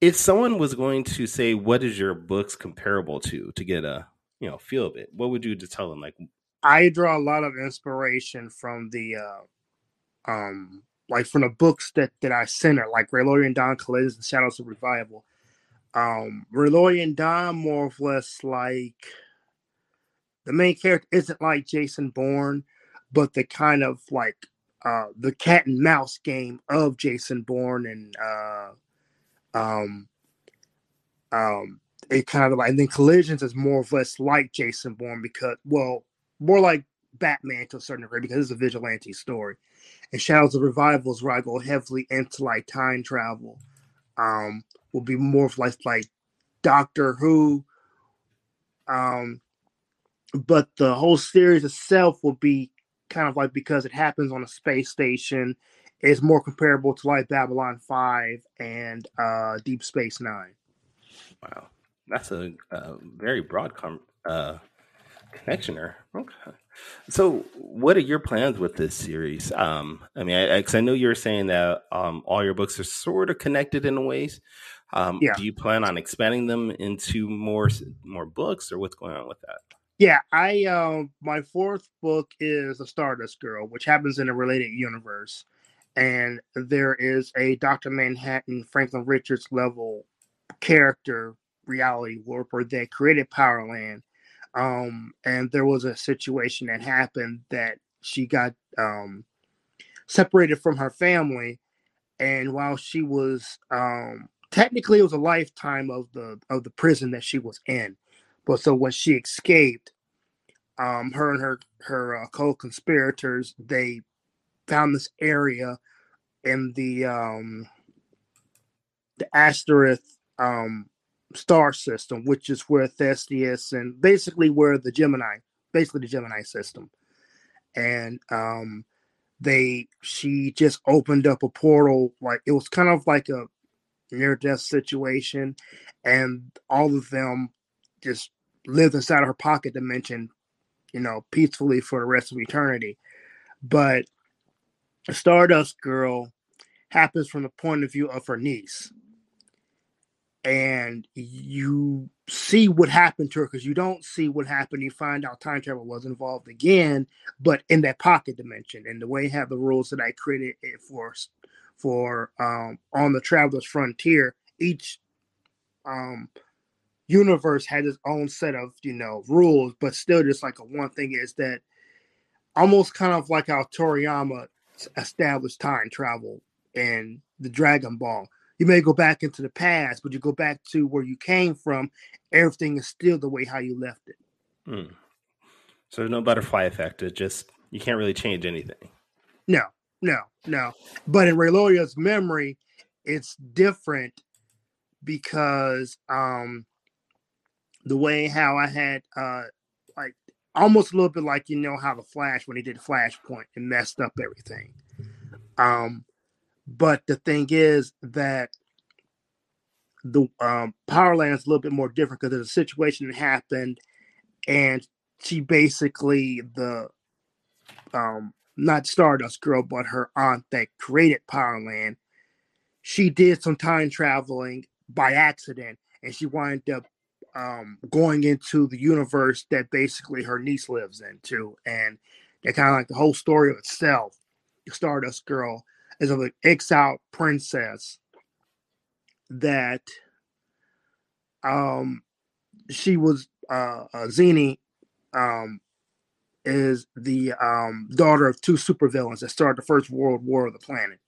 if 0.00 0.16
someone 0.16 0.58
was 0.58 0.74
going 0.74 1.04
to 1.04 1.28
say, 1.28 1.54
"What 1.54 1.84
is 1.84 1.96
your 1.96 2.12
books 2.12 2.56
comparable 2.56 3.20
to?" 3.20 3.52
to 3.52 3.64
get 3.64 3.84
a 3.84 4.08
you 4.40 4.50
know 4.50 4.58
feel 4.58 4.84
of 4.84 4.96
it, 4.96 5.10
what 5.12 5.30
would 5.30 5.44
you 5.44 5.54
to 5.54 5.68
tell 5.68 5.88
them? 5.88 6.00
Like, 6.00 6.16
I 6.64 6.88
draw 6.88 7.16
a 7.16 7.22
lot 7.22 7.44
of 7.44 7.52
inspiration 7.56 8.50
from 8.50 8.90
the 8.90 9.14
uh 9.14 10.30
um 10.30 10.82
like 11.08 11.26
from 11.26 11.42
the 11.42 11.50
books 11.50 11.92
that 11.94 12.10
that 12.20 12.32
I 12.32 12.46
center, 12.46 12.86
like 12.90 13.12
Raylorian 13.12 13.54
Dawn 13.54 13.76
Collisions 13.76 14.16
and 14.16 14.24
Shadows 14.24 14.58
of 14.58 14.66
Revival. 14.66 15.24
Um 15.94 16.44
Raylorian 16.52 17.14
Dawn 17.14 17.54
more 17.54 17.86
or 17.86 17.92
less 18.00 18.42
like 18.42 19.06
the 20.46 20.52
main 20.52 20.74
character 20.74 21.06
isn't 21.12 21.40
like 21.40 21.64
Jason 21.64 22.10
Bourne, 22.10 22.64
but 23.12 23.34
the 23.34 23.44
kind 23.44 23.84
of 23.84 24.00
like 24.10 24.34
uh 24.88 25.08
the 25.18 25.34
cat 25.34 25.66
and 25.66 25.78
mouse 25.78 26.18
game 26.18 26.60
of 26.70 26.96
Jason 26.96 27.42
Bourne 27.42 27.86
and 27.86 28.14
uh 28.22 28.70
um 29.54 30.08
um 31.32 31.80
it 32.10 32.26
kind 32.26 32.52
of 32.52 32.58
like 32.58 32.70
and 32.70 32.78
then 32.78 32.86
collisions 32.86 33.42
is 33.42 33.54
more 33.54 33.80
or 33.82 33.86
less 33.90 34.18
like 34.18 34.52
Jason 34.52 34.94
Bourne 34.94 35.20
because 35.22 35.56
well 35.66 36.04
more 36.40 36.60
like 36.60 36.84
Batman 37.14 37.66
to 37.68 37.76
a 37.78 37.80
certain 37.80 38.02
degree 38.02 38.20
because 38.20 38.38
it's 38.38 38.50
a 38.50 38.54
vigilante 38.54 39.12
story. 39.12 39.56
And 40.12 40.22
Shadows 40.22 40.54
of 40.54 40.62
Revivals 40.62 41.22
where 41.22 41.34
I 41.34 41.40
go 41.40 41.58
heavily 41.58 42.06
into 42.10 42.44
like 42.44 42.66
time 42.66 43.02
travel. 43.02 43.58
Um 44.16 44.64
will 44.92 45.02
be 45.02 45.16
more 45.16 45.46
of 45.46 45.58
like 45.58 45.76
like 45.84 46.06
Doctor 46.62 47.14
Who. 47.14 47.64
Um 48.86 49.40
but 50.32 50.68
the 50.76 50.94
whole 50.94 51.16
series 51.18 51.64
itself 51.64 52.20
will 52.22 52.34
be 52.34 52.70
kind 53.08 53.28
of 53.28 53.36
like 53.36 53.52
because 53.52 53.84
it 53.84 53.92
happens 53.92 54.32
on 54.32 54.42
a 54.42 54.48
space 54.48 54.90
station 54.90 55.56
is 56.00 56.22
more 56.22 56.42
comparable 56.42 56.94
to 56.94 57.06
like 57.08 57.28
Babylon 57.28 57.78
5 57.78 58.40
and 58.60 59.06
uh 59.18 59.58
Deep 59.64 59.82
Space 59.82 60.20
9. 60.20 60.54
Wow. 61.42 61.66
That's 62.08 62.30
a, 62.32 62.52
a 62.70 62.94
very 63.16 63.40
broad 63.40 63.74
com- 63.74 64.00
uh, 64.24 64.58
connection 65.32 65.74
there. 65.74 65.96
Okay. 66.14 66.52
So, 67.10 67.44
what 67.54 67.96
are 67.96 68.00
your 68.00 68.18
plans 68.18 68.58
with 68.58 68.76
this 68.76 68.94
series? 68.94 69.52
Um, 69.52 70.04
I 70.16 70.24
mean, 70.24 70.36
I, 70.36 70.58
I, 70.58 70.64
I 70.72 70.80
know 70.80 70.94
you 70.94 71.08
were 71.08 71.14
saying 71.14 71.48
that 71.48 71.82
um, 71.92 72.22
all 72.24 72.42
your 72.44 72.54
books 72.54 72.78
are 72.80 72.84
sort 72.84 73.30
of 73.30 73.38
connected 73.38 73.84
in 73.84 74.06
ways. 74.06 74.40
Um, 74.92 75.18
Yeah. 75.20 75.32
Do 75.36 75.44
you 75.44 75.52
plan 75.52 75.84
on 75.84 75.98
expanding 75.98 76.46
them 76.46 76.70
into 76.70 77.28
more 77.28 77.68
more 78.04 78.26
books, 78.26 78.72
or 78.72 78.78
what's 78.78 78.94
going 78.94 79.16
on 79.16 79.28
with 79.28 79.40
that? 79.42 79.60
Yeah, 79.98 80.20
I 80.32 80.64
um 80.64 81.10
my 81.22 81.42
fourth 81.42 81.88
book 82.02 82.30
is 82.40 82.78
The 82.78 82.86
Stardust 82.86 83.40
Girl, 83.40 83.66
which 83.66 83.84
happens 83.84 84.18
in 84.18 84.28
a 84.28 84.34
related 84.34 84.70
universe. 84.72 85.44
And 85.96 86.40
there 86.54 86.94
is 86.96 87.32
a 87.36 87.56
Dr. 87.56 87.90
Manhattan, 87.90 88.64
Franklin 88.70 89.04
Richards 89.06 89.46
level 89.52 90.06
character 90.60 91.34
reality 91.66 92.18
warper 92.24 92.64
that 92.64 92.90
created 92.92 93.30
Powerland. 93.30 94.02
Um, 94.56 95.12
and 95.24 95.50
there 95.52 95.66
was 95.66 95.84
a 95.84 95.96
situation 95.96 96.68
that 96.68 96.82
happened 96.82 97.40
that 97.50 97.78
she 98.02 98.26
got 98.26 98.54
um 98.78 99.24
separated 100.08 100.60
from 100.62 100.76
her 100.78 100.90
family. 100.90 101.60
And 102.20 102.52
while 102.54 102.76
she 102.76 103.02
was 103.02 103.58
um 103.72 104.28
technically 104.52 105.00
it 105.00 105.04
was 105.04 105.12
a 105.14 105.18
lifetime 105.18 105.90
of 105.90 106.08
the 106.14 106.40
of 106.50 106.64
the 106.64 106.70
prison 106.70 107.12
that 107.12 107.24
she 107.24 107.38
was 107.38 107.60
in. 107.66 107.96
But 108.48 108.60
so 108.60 108.74
when 108.74 108.92
she 108.92 109.12
escaped, 109.12 109.92
um, 110.78 111.12
her 111.12 111.30
and 111.32 111.40
her 111.42 111.60
her 111.82 112.16
uh, 112.16 112.28
co-conspirators 112.28 113.54
they 113.58 114.00
found 114.66 114.94
this 114.94 115.10
area 115.20 115.76
in 116.44 116.72
the 116.74 117.04
um, 117.04 117.68
the 119.18 119.28
Asterith 119.34 120.16
um, 120.38 120.86
star 121.34 121.74
system, 121.74 122.24
which 122.24 122.48
is 122.48 122.62
where 122.62 122.88
Theseus 122.88 123.72
and 123.72 124.00
basically 124.00 124.48
where 124.48 124.78
the 124.78 124.92
Gemini, 124.92 125.40
basically 125.74 126.00
the 126.00 126.06
Gemini 126.08 126.40
system, 126.40 126.90
and 127.76 128.18
um, 128.32 128.86
they 129.40 129.88
she 130.00 130.52
just 130.52 130.80
opened 130.86 131.26
up 131.26 131.42
a 131.42 131.50
portal 131.50 132.14
like 132.22 132.40
it 132.46 132.52
was 132.52 132.70
kind 132.70 132.88
of 132.88 133.06
like 133.06 133.28
a 133.28 133.44
near 134.10 134.36
death 134.36 134.60
situation, 134.60 135.54
and 136.02 136.50
all 136.70 136.96
of 136.96 137.10
them 137.10 137.50
just 138.02 138.30
lived 138.66 138.94
inside 138.94 139.20
of 139.20 139.26
her 139.26 139.34
pocket 139.34 139.74
dimension, 139.74 140.30
you 140.92 141.00
know, 141.00 141.24
peacefully 141.30 141.80
for 141.80 142.00
the 142.00 142.06
rest 142.06 142.32
of 142.32 142.38
eternity. 142.38 142.98
But 143.62 144.04
Stardust 145.10 145.80
Girl 145.80 146.32
happens 146.90 147.28
from 147.28 147.42
the 147.42 147.48
point 147.50 147.84
of 147.84 147.92
view 147.92 148.08
of 148.08 148.26
her 148.26 148.36
niece. 148.36 148.92
And 150.44 151.06
you 151.14 152.08
see 152.28 152.68
what 152.68 152.88
happened 152.88 153.32
to 153.32 153.40
her 153.40 153.46
because 153.46 153.66
you 153.66 153.74
don't 153.74 154.04
see 154.04 154.28
what 154.28 154.46
happened. 154.46 154.82
You 154.82 154.90
find 154.90 155.24
out 155.24 155.40
time 155.40 155.60
travel 155.60 155.84
was 155.84 156.06
involved 156.06 156.48
again, 156.48 157.06
but 157.40 157.62
in 157.68 157.82
that 157.82 157.98
pocket 157.98 158.36
dimension. 158.36 158.84
And 158.86 159.02
the 159.02 159.08
way 159.08 159.26
I 159.26 159.28
have 159.28 159.48
the 159.48 159.58
rules 159.58 159.90
that 159.90 160.00
I 160.00 160.12
created 160.12 160.54
for 160.88 161.12
for 161.76 162.30
um, 162.40 162.78
on 162.94 163.12
the 163.12 163.20
Traveler's 163.20 163.66
Frontier, 163.66 164.34
each 164.58 164.98
um, 165.84 166.28
universe 167.08 167.66
had 167.66 167.84
its 167.84 167.98
own 168.06 168.28
set 168.28 168.54
of 168.54 168.72
you 168.82 168.92
know 168.92 169.24
rules, 169.28 169.74
but 169.80 169.94
still 169.94 170.22
just 170.22 170.42
like 170.42 170.58
a 170.58 170.62
one 170.62 170.90
thing 170.90 171.12
is 171.12 171.34
that 171.34 171.60
almost 172.54 172.94
kind 172.94 173.12
of 173.12 173.28
like 173.30 173.48
how 173.48 173.64
Toriyama 173.76 174.46
established 174.96 175.60
time 175.60 175.88
travel 175.90 176.40
in 176.74 177.20
the 177.40 177.50
Dragon 177.50 177.96
Ball. 177.96 178.28
You 178.58 178.66
may 178.66 178.80
go 178.80 178.92
back 178.92 179.22
into 179.22 179.42
the 179.42 179.48
past, 179.48 180.02
but 180.02 180.12
you 180.12 180.18
go 180.18 180.32
back 180.32 180.62
to 180.72 180.86
where 180.86 181.04
you 181.04 181.16
came 181.16 181.54
from. 181.54 181.90
Everything 182.32 182.76
is 182.76 182.88
still 182.88 183.18
the 183.18 183.28
way 183.28 183.44
how 183.44 183.58
you 183.58 183.78
left 183.78 184.08
it. 184.08 184.16
Hmm. 184.64 184.92
So 185.90 186.02
there's 186.02 186.10
no 186.10 186.20
butterfly 186.20 186.64
effect. 186.64 187.02
It 187.02 187.14
just 187.14 187.50
you 187.70 187.80
can't 187.80 187.98
really 187.98 188.14
change 188.14 188.44
anything. 188.44 188.88
No, 189.46 189.62
no, 190.02 190.18
no. 190.46 190.72
But 191.06 191.28
in 191.28 191.36
Rayloria's 191.36 191.96
memory, 191.96 192.58
it's 193.04 193.36
different 193.36 194.12
because 195.04 195.96
um 196.08 196.66
the 197.88 197.96
way 197.96 198.28
how 198.28 198.56
I 198.56 198.66
had 198.66 199.02
uh 199.16 199.44
like 199.96 200.14
almost 200.54 200.92
a 200.92 200.96
little 200.96 201.08
bit 201.08 201.24
like 201.24 201.48
you 201.48 201.56
know 201.56 201.76
how 201.76 201.94
the 201.94 202.02
Flash 202.02 202.46
when 202.46 202.56
he 202.56 202.62
did 202.62 202.78
Flashpoint 202.78 203.44
and 203.56 203.68
messed 203.68 204.00
up 204.00 204.12
everything. 204.22 204.72
Um 205.56 206.04
but 206.66 207.02
the 207.06 207.16
thing 207.16 207.46
is 207.50 207.92
that 208.02 208.50
the 210.04 210.28
um 210.40 210.74
Powerland 210.88 211.34
is 211.34 211.46
a 211.46 211.48
little 211.48 211.60
bit 211.60 211.72
more 211.72 211.88
different 211.88 212.20
because 212.20 212.30
there's 212.30 212.46
a 212.48 212.50
situation 212.50 213.08
that 213.08 213.16
happened 213.16 213.78
and 214.46 214.86
she 215.22 215.40
basically 215.40 216.42
the 216.54 216.88
um 217.94 218.32
not 218.56 218.86
Stardust 218.86 219.40
Girl, 219.40 219.62
but 219.62 219.86
her 219.86 220.10
aunt 220.16 220.44
that 220.50 220.68
created 220.80 221.20
Powerland, 221.30 221.96
she 222.82 223.08
did 223.08 223.40
some 223.42 223.56
time 223.56 223.88
traveling 223.88 224.64
by 224.88 225.12
accident 225.12 225.78
and 226.02 226.14
she 226.14 226.26
wound 226.26 226.68
up 226.68 226.84
um, 227.38 227.78
going 227.88 228.24
into 228.24 228.66
the 228.66 228.80
universe 228.80 229.46
that 229.50 229.70
basically 229.70 230.24
her 230.24 230.40
niece 230.40 230.68
lives 230.68 231.00
into. 231.00 231.56
And 231.64 231.98
that 232.42 232.54
kind 232.54 232.70
of 232.70 232.74
like 232.74 232.88
the 232.88 232.94
whole 232.94 233.14
story 233.14 233.50
of 233.50 233.58
itself. 233.58 234.16
The 234.66 234.74
Stardust 234.74 235.24
Girl 235.24 235.64
is 236.00 236.10
of 236.10 236.20
an 236.20 236.32
exiled 236.44 236.98
princess 237.12 237.98
that 239.30 239.82
um 241.44 242.02
she 242.70 242.96
was 242.96 243.28
uh, 243.50 243.84
uh 243.92 244.06
Zeni 244.08 244.58
um 245.14 245.60
is 246.44 246.86
the 246.96 247.32
um, 247.42 247.88
daughter 247.94 248.26
of 248.26 248.40
two 248.40 248.54
supervillains 248.54 249.20
that 249.20 249.30
started 249.30 249.60
the 249.60 249.66
first 249.66 249.90
world 249.90 250.24
war 250.24 250.46
of 250.46 250.54
the 250.54 250.58
planet. 250.58 250.98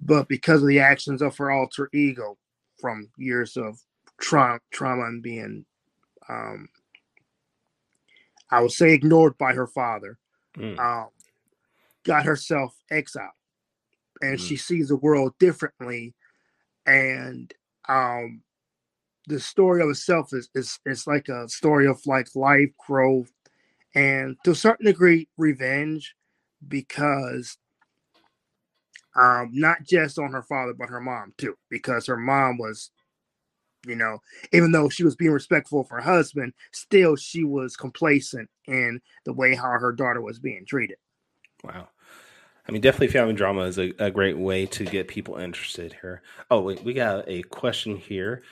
But 0.00 0.28
because 0.28 0.62
of 0.62 0.68
the 0.68 0.78
actions 0.78 1.20
of 1.20 1.36
her 1.38 1.50
alter 1.50 1.90
ego 1.92 2.38
from 2.80 3.10
years 3.18 3.56
of 3.56 3.80
trauma, 4.20 4.60
trauma 4.72 5.04
and 5.06 5.22
being, 5.22 5.64
um, 6.28 6.68
I 8.50 8.60
would 8.60 8.72
say, 8.72 8.92
ignored 8.92 9.36
by 9.38 9.54
her 9.54 9.66
father, 9.66 10.18
Mm. 10.56 10.78
um, 10.78 11.08
got 12.04 12.24
herself 12.24 12.76
exiled, 12.90 13.30
and 14.22 14.38
Mm. 14.38 14.40
she 14.40 14.56
sees 14.56 14.88
the 14.88 14.96
world 14.96 15.34
differently. 15.38 16.14
And 16.86 17.52
um, 17.88 18.42
the 19.26 19.40
story 19.40 19.82
of 19.82 19.90
itself 19.90 20.32
is 20.32 20.48
is 20.54 20.78
is 20.86 21.06
like 21.06 21.28
a 21.28 21.48
story 21.48 21.86
of 21.86 22.00
like 22.06 22.28
life 22.34 22.70
growth 22.86 23.30
and 23.94 24.36
to 24.44 24.52
a 24.52 24.54
certain 24.54 24.86
degree 24.86 25.28
revenge 25.36 26.14
because 26.68 27.58
um 29.16 29.50
not 29.52 29.82
just 29.84 30.18
on 30.18 30.32
her 30.32 30.42
father 30.42 30.74
but 30.74 30.88
her 30.88 31.00
mom 31.00 31.32
too 31.38 31.56
because 31.70 32.06
her 32.06 32.16
mom 32.16 32.58
was 32.58 32.90
you 33.86 33.94
know 33.96 34.18
even 34.52 34.72
though 34.72 34.88
she 34.88 35.04
was 35.04 35.16
being 35.16 35.32
respectful 35.32 35.80
of 35.80 35.88
her 35.88 36.00
husband 36.00 36.52
still 36.72 37.16
she 37.16 37.44
was 37.44 37.76
complacent 37.76 38.48
in 38.66 39.00
the 39.24 39.32
way 39.32 39.54
how 39.54 39.70
her 39.70 39.92
daughter 39.92 40.20
was 40.20 40.38
being 40.38 40.64
treated 40.66 40.96
Wow. 41.62 41.88
I 42.66 42.72
mean, 42.72 42.80
definitely 42.82 43.08
family 43.08 43.34
drama 43.34 43.62
is 43.62 43.78
a, 43.78 43.92
a 43.98 44.10
great 44.10 44.38
way 44.38 44.64
to 44.66 44.84
get 44.84 45.08
people 45.08 45.36
interested 45.36 45.96
here. 46.00 46.22
Oh, 46.50 46.60
wait, 46.60 46.82
we 46.84 46.94
got 46.94 47.24
a 47.28 47.42
question 47.42 47.96
here. 47.96 48.42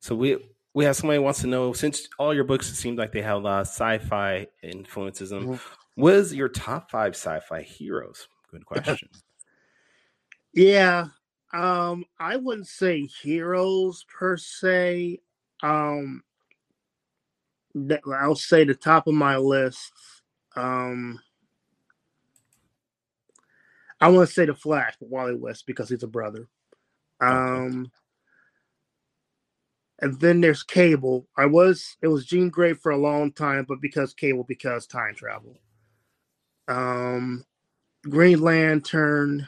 So 0.00 0.14
we 0.14 0.38
we 0.74 0.84
have 0.84 0.96
somebody 0.96 1.16
who 1.18 1.22
wants 1.24 1.40
to 1.40 1.46
know 1.46 1.72
since 1.72 2.08
all 2.18 2.32
your 2.34 2.44
books 2.44 2.72
seem 2.72 2.96
like 2.96 3.12
they 3.12 3.22
have 3.22 3.36
a 3.38 3.40
lot 3.40 3.60
of 3.62 3.66
sci-fi 3.66 4.46
influences 4.62 5.32
in 5.32 5.40
them, 5.40 5.48
Mhm. 5.56 5.60
what 5.96 6.14
is 6.14 6.34
your 6.34 6.48
top 6.48 6.90
five 6.90 7.14
sci-fi 7.14 7.62
heroes? 7.62 8.28
Good 8.50 8.64
question. 8.64 9.08
Yeah. 10.54 11.08
Um, 11.54 12.04
I 12.18 12.36
wouldn't 12.36 12.66
say 12.66 13.06
heroes 13.22 14.04
per 14.08 14.36
se. 14.36 15.20
Um 15.62 16.22
that, 17.76 18.02
I'll 18.12 18.34
say 18.34 18.64
the 18.64 18.74
top 18.74 19.06
of 19.06 19.14
my 19.14 19.36
list. 19.36 19.92
Um 20.56 21.20
I 24.00 24.08
want 24.08 24.28
to 24.28 24.34
say 24.34 24.46
the 24.46 24.54
Flash, 24.54 24.94
but 25.00 25.08
Wally 25.08 25.34
West 25.34 25.64
because 25.66 25.88
he's 25.88 26.02
a 26.02 26.08
brother. 26.08 26.48
Um 27.20 27.90
and 30.00 30.20
then 30.20 30.40
there's 30.40 30.64
Cable. 30.64 31.28
I 31.36 31.46
was 31.46 31.96
it 32.02 32.08
was 32.08 32.26
Jean 32.26 32.50
Grey 32.50 32.72
for 32.74 32.90
a 32.90 32.98
long 32.98 33.30
time, 33.30 33.64
but 33.68 33.80
because 33.80 34.12
Cable 34.12 34.42
because 34.42 34.88
time 34.88 35.14
travel. 35.14 35.56
Um 36.66 37.44
Green 38.02 38.40
Lantern. 38.40 39.46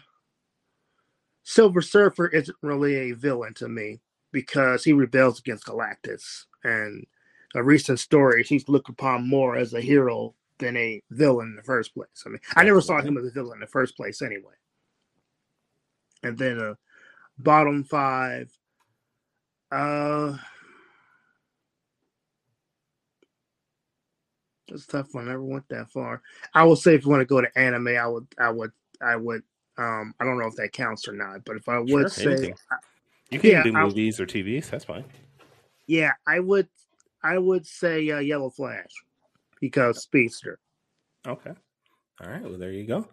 Silver 1.49 1.81
Surfer 1.81 2.27
isn't 2.27 2.57
really 2.61 2.97
a 2.97 3.13
villain 3.13 3.55
to 3.55 3.69
me 3.69 4.01
because 4.33 4.83
he 4.83 4.93
rebels 4.93 5.39
against 5.39 5.65
Galactus. 5.65 6.47
And 6.65 7.07
a 7.55 7.63
recent 7.63 8.01
story, 8.01 8.43
he's 8.43 8.69
looked 8.69 8.89
upon 8.89 9.29
more 9.29 9.57
as 9.57 9.73
a 9.73 9.81
hero 9.81 10.35
than 10.59 10.77
a 10.77 11.01
villain 11.13 11.51
in 11.51 11.57
the 11.57 11.63
first 11.63 11.95
place. 11.95 12.25
I 12.27 12.31
mean, 12.31 12.41
I 12.57 12.65
never 12.65 12.81
saw 12.81 13.01
him 13.01 13.17
as 13.17 13.25
a 13.25 13.31
villain 13.31 13.59
in 13.59 13.61
the 13.61 13.69
first 13.69 13.97
place 13.97 14.23
anyway. 14.23 14.55
And 16.25 16.37
then 16.37 16.59
uh, 16.59 16.75
bottom 17.39 17.85
five. 17.85 18.51
Uh, 19.71 20.37
that's 24.67 24.83
a 24.83 24.89
tough 24.89 25.15
one. 25.15 25.29
I 25.29 25.31
never 25.31 25.45
went 25.45 25.69
that 25.69 25.93
far. 25.93 26.23
I 26.53 26.65
would 26.65 26.79
say 26.79 26.97
if 26.97 27.05
you 27.05 27.11
want 27.13 27.21
to 27.21 27.25
go 27.25 27.41
to 27.41 27.57
anime, 27.57 27.87
I 27.87 28.09
would, 28.09 28.27
I 28.37 28.51
would, 28.51 28.73
I 29.01 29.15
would 29.15 29.45
um, 29.79 30.15
I 30.21 30.25
don't 30.25 30.39
know 30.39 30.47
if 30.47 30.55
that 30.57 30.73
counts 30.73 31.07
or 31.09 31.13
not, 31.13 31.45
but 31.45 31.57
if 31.57 31.69
I 31.69 31.79
would 31.79 31.89
Sure, 31.89 32.09
say, 32.09 32.25
anything. 32.27 32.55
You 33.31 33.39
can 33.41 33.51
Yeah, 33.51 33.63
do 33.65 33.73
I'll- 33.73 33.87
movies 33.89 34.21
or 34.21 34.27
TVs. 34.27 34.71
That's 34.71 34.85
fine. 34.85 35.05
yeah, 35.87 36.13
I 36.27 36.41
would, 36.41 36.69
I 37.23 37.39
would 37.39 37.67
say 37.67 38.09
uh, 38.11 38.19
Yellow 38.21 38.51
Flash 38.51 38.91
because 39.61 40.03
Speedster. 40.03 40.59
Okay. 41.27 41.53
All 42.23 42.31
right. 42.31 42.43
Well, 42.43 42.59
there 42.59 42.73
you 42.73 42.87
go. 42.87 43.09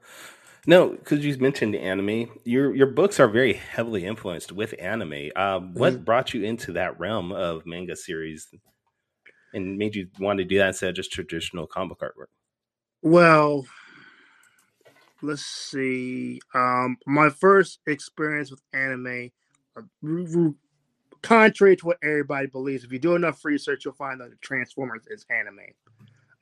No, 0.66 0.90
because 0.90 1.26
you 1.26 1.36
mentioned 1.40 1.76
anime, 1.76 2.32
your 2.46 2.74
your 2.74 2.88
books 2.88 3.20
are 3.20 3.28
very 3.28 3.54
heavily 3.54 4.06
influenced 4.06 4.52
with 4.54 4.74
anime. 4.80 5.30
Um, 5.36 5.74
what 5.74 5.94
Mm-hmm. 5.94 6.04
brought 6.04 6.34
you 6.34 6.44
into 6.44 6.72
that 6.74 6.98
realm 7.00 7.32
of 7.34 7.66
manga 7.66 7.96
series, 7.98 8.48
and 9.54 9.78
made 9.78 9.96
you 9.96 10.08
want 10.20 10.38
to 10.38 10.46
do 10.46 10.58
that 10.60 10.68
instead 10.68 10.90
of 10.90 10.96
just 10.96 11.12
traditional 11.12 11.68
comic 11.68 12.00
artwork? 12.00 12.28
Well, 13.02 13.66
let's 15.24 15.46
see. 15.46 16.40
Um, 16.54 16.98
my 17.08 17.30
first 17.30 17.80
experience 17.88 18.52
with 18.52 18.62
anime, 18.74 19.32
uh, 19.76 19.82
contrary 21.22 21.78
to 21.78 21.86
what 21.86 21.98
everybody 22.04 22.48
believes, 22.48 22.84
if 22.84 22.92
you 22.92 23.00
do 23.00 23.16
enough 23.16 23.44
research, 23.44 23.86
you'll 23.86 23.94
find 23.96 24.20
that 24.22 24.40
Transformers 24.42 25.04
is 25.08 25.26
anime. 25.30 25.60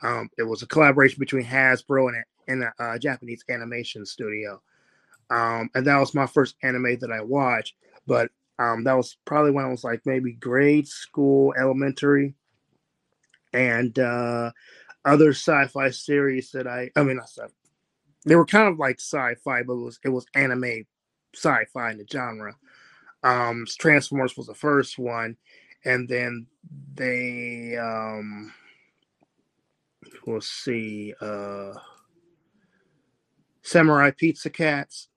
Um, 0.04 0.30
it 0.38 0.44
was 0.44 0.64
a 0.64 0.68
collaboration 0.68 1.20
between 1.20 1.46
Hasbro 1.46 2.10
and 2.10 2.18
a, 2.18 2.52
and 2.52 2.64
a 2.64 2.84
uh, 2.84 2.98
Japanese 2.98 3.46
animation 3.50 4.06
studio. 4.06 4.60
Um, 5.30 5.70
and 5.76 5.86
that 5.86 5.98
was 5.98 6.16
my 6.16 6.26
first 6.26 6.56
anime 6.64 6.98
that 7.00 7.12
I 7.12 7.22
watched. 7.22 7.76
But 8.08 8.32
um, 8.58 8.84
that 8.84 8.98
was 8.98 9.16
probably 9.26 9.52
when 9.52 9.66
I 9.66 9.70
was 9.70 9.84
like 9.84 10.02
maybe 10.06 10.34
grade 10.34 10.88
school, 10.88 11.54
elementary, 11.58 12.34
and 13.54 13.98
uh, 14.00 14.52
other 15.06 15.30
sci-fi 15.30 15.92
series 15.92 16.52
that 16.52 16.68
I, 16.68 16.90
I 16.96 17.04
mean, 17.04 17.18
not 17.18 17.30
sci- 17.30 17.54
they 18.26 18.36
were 18.36 18.46
kind 18.46 18.68
of 18.68 18.80
like 18.80 19.00
sci-fi, 19.00 19.64
but 19.64 19.74
it 19.74 19.84
was 19.84 20.00
it 20.04 20.10
was 20.10 20.26
anime 20.36 20.86
sci-fi 21.34 21.92
in 21.92 21.98
the 21.98 22.06
genre. 22.12 22.56
Um, 23.24 23.66
Transformers 23.80 24.36
was 24.36 24.48
the 24.48 24.56
first 24.56 24.98
one, 24.98 25.38
and 25.86 26.08
then 26.08 26.48
they 26.96 27.78
um, 27.78 28.54
we'll 30.26 30.42
see, 30.42 31.14
uh, 31.22 31.74
Samurai 33.62 34.12
Pizza 34.12 34.50
Cats 34.50 35.10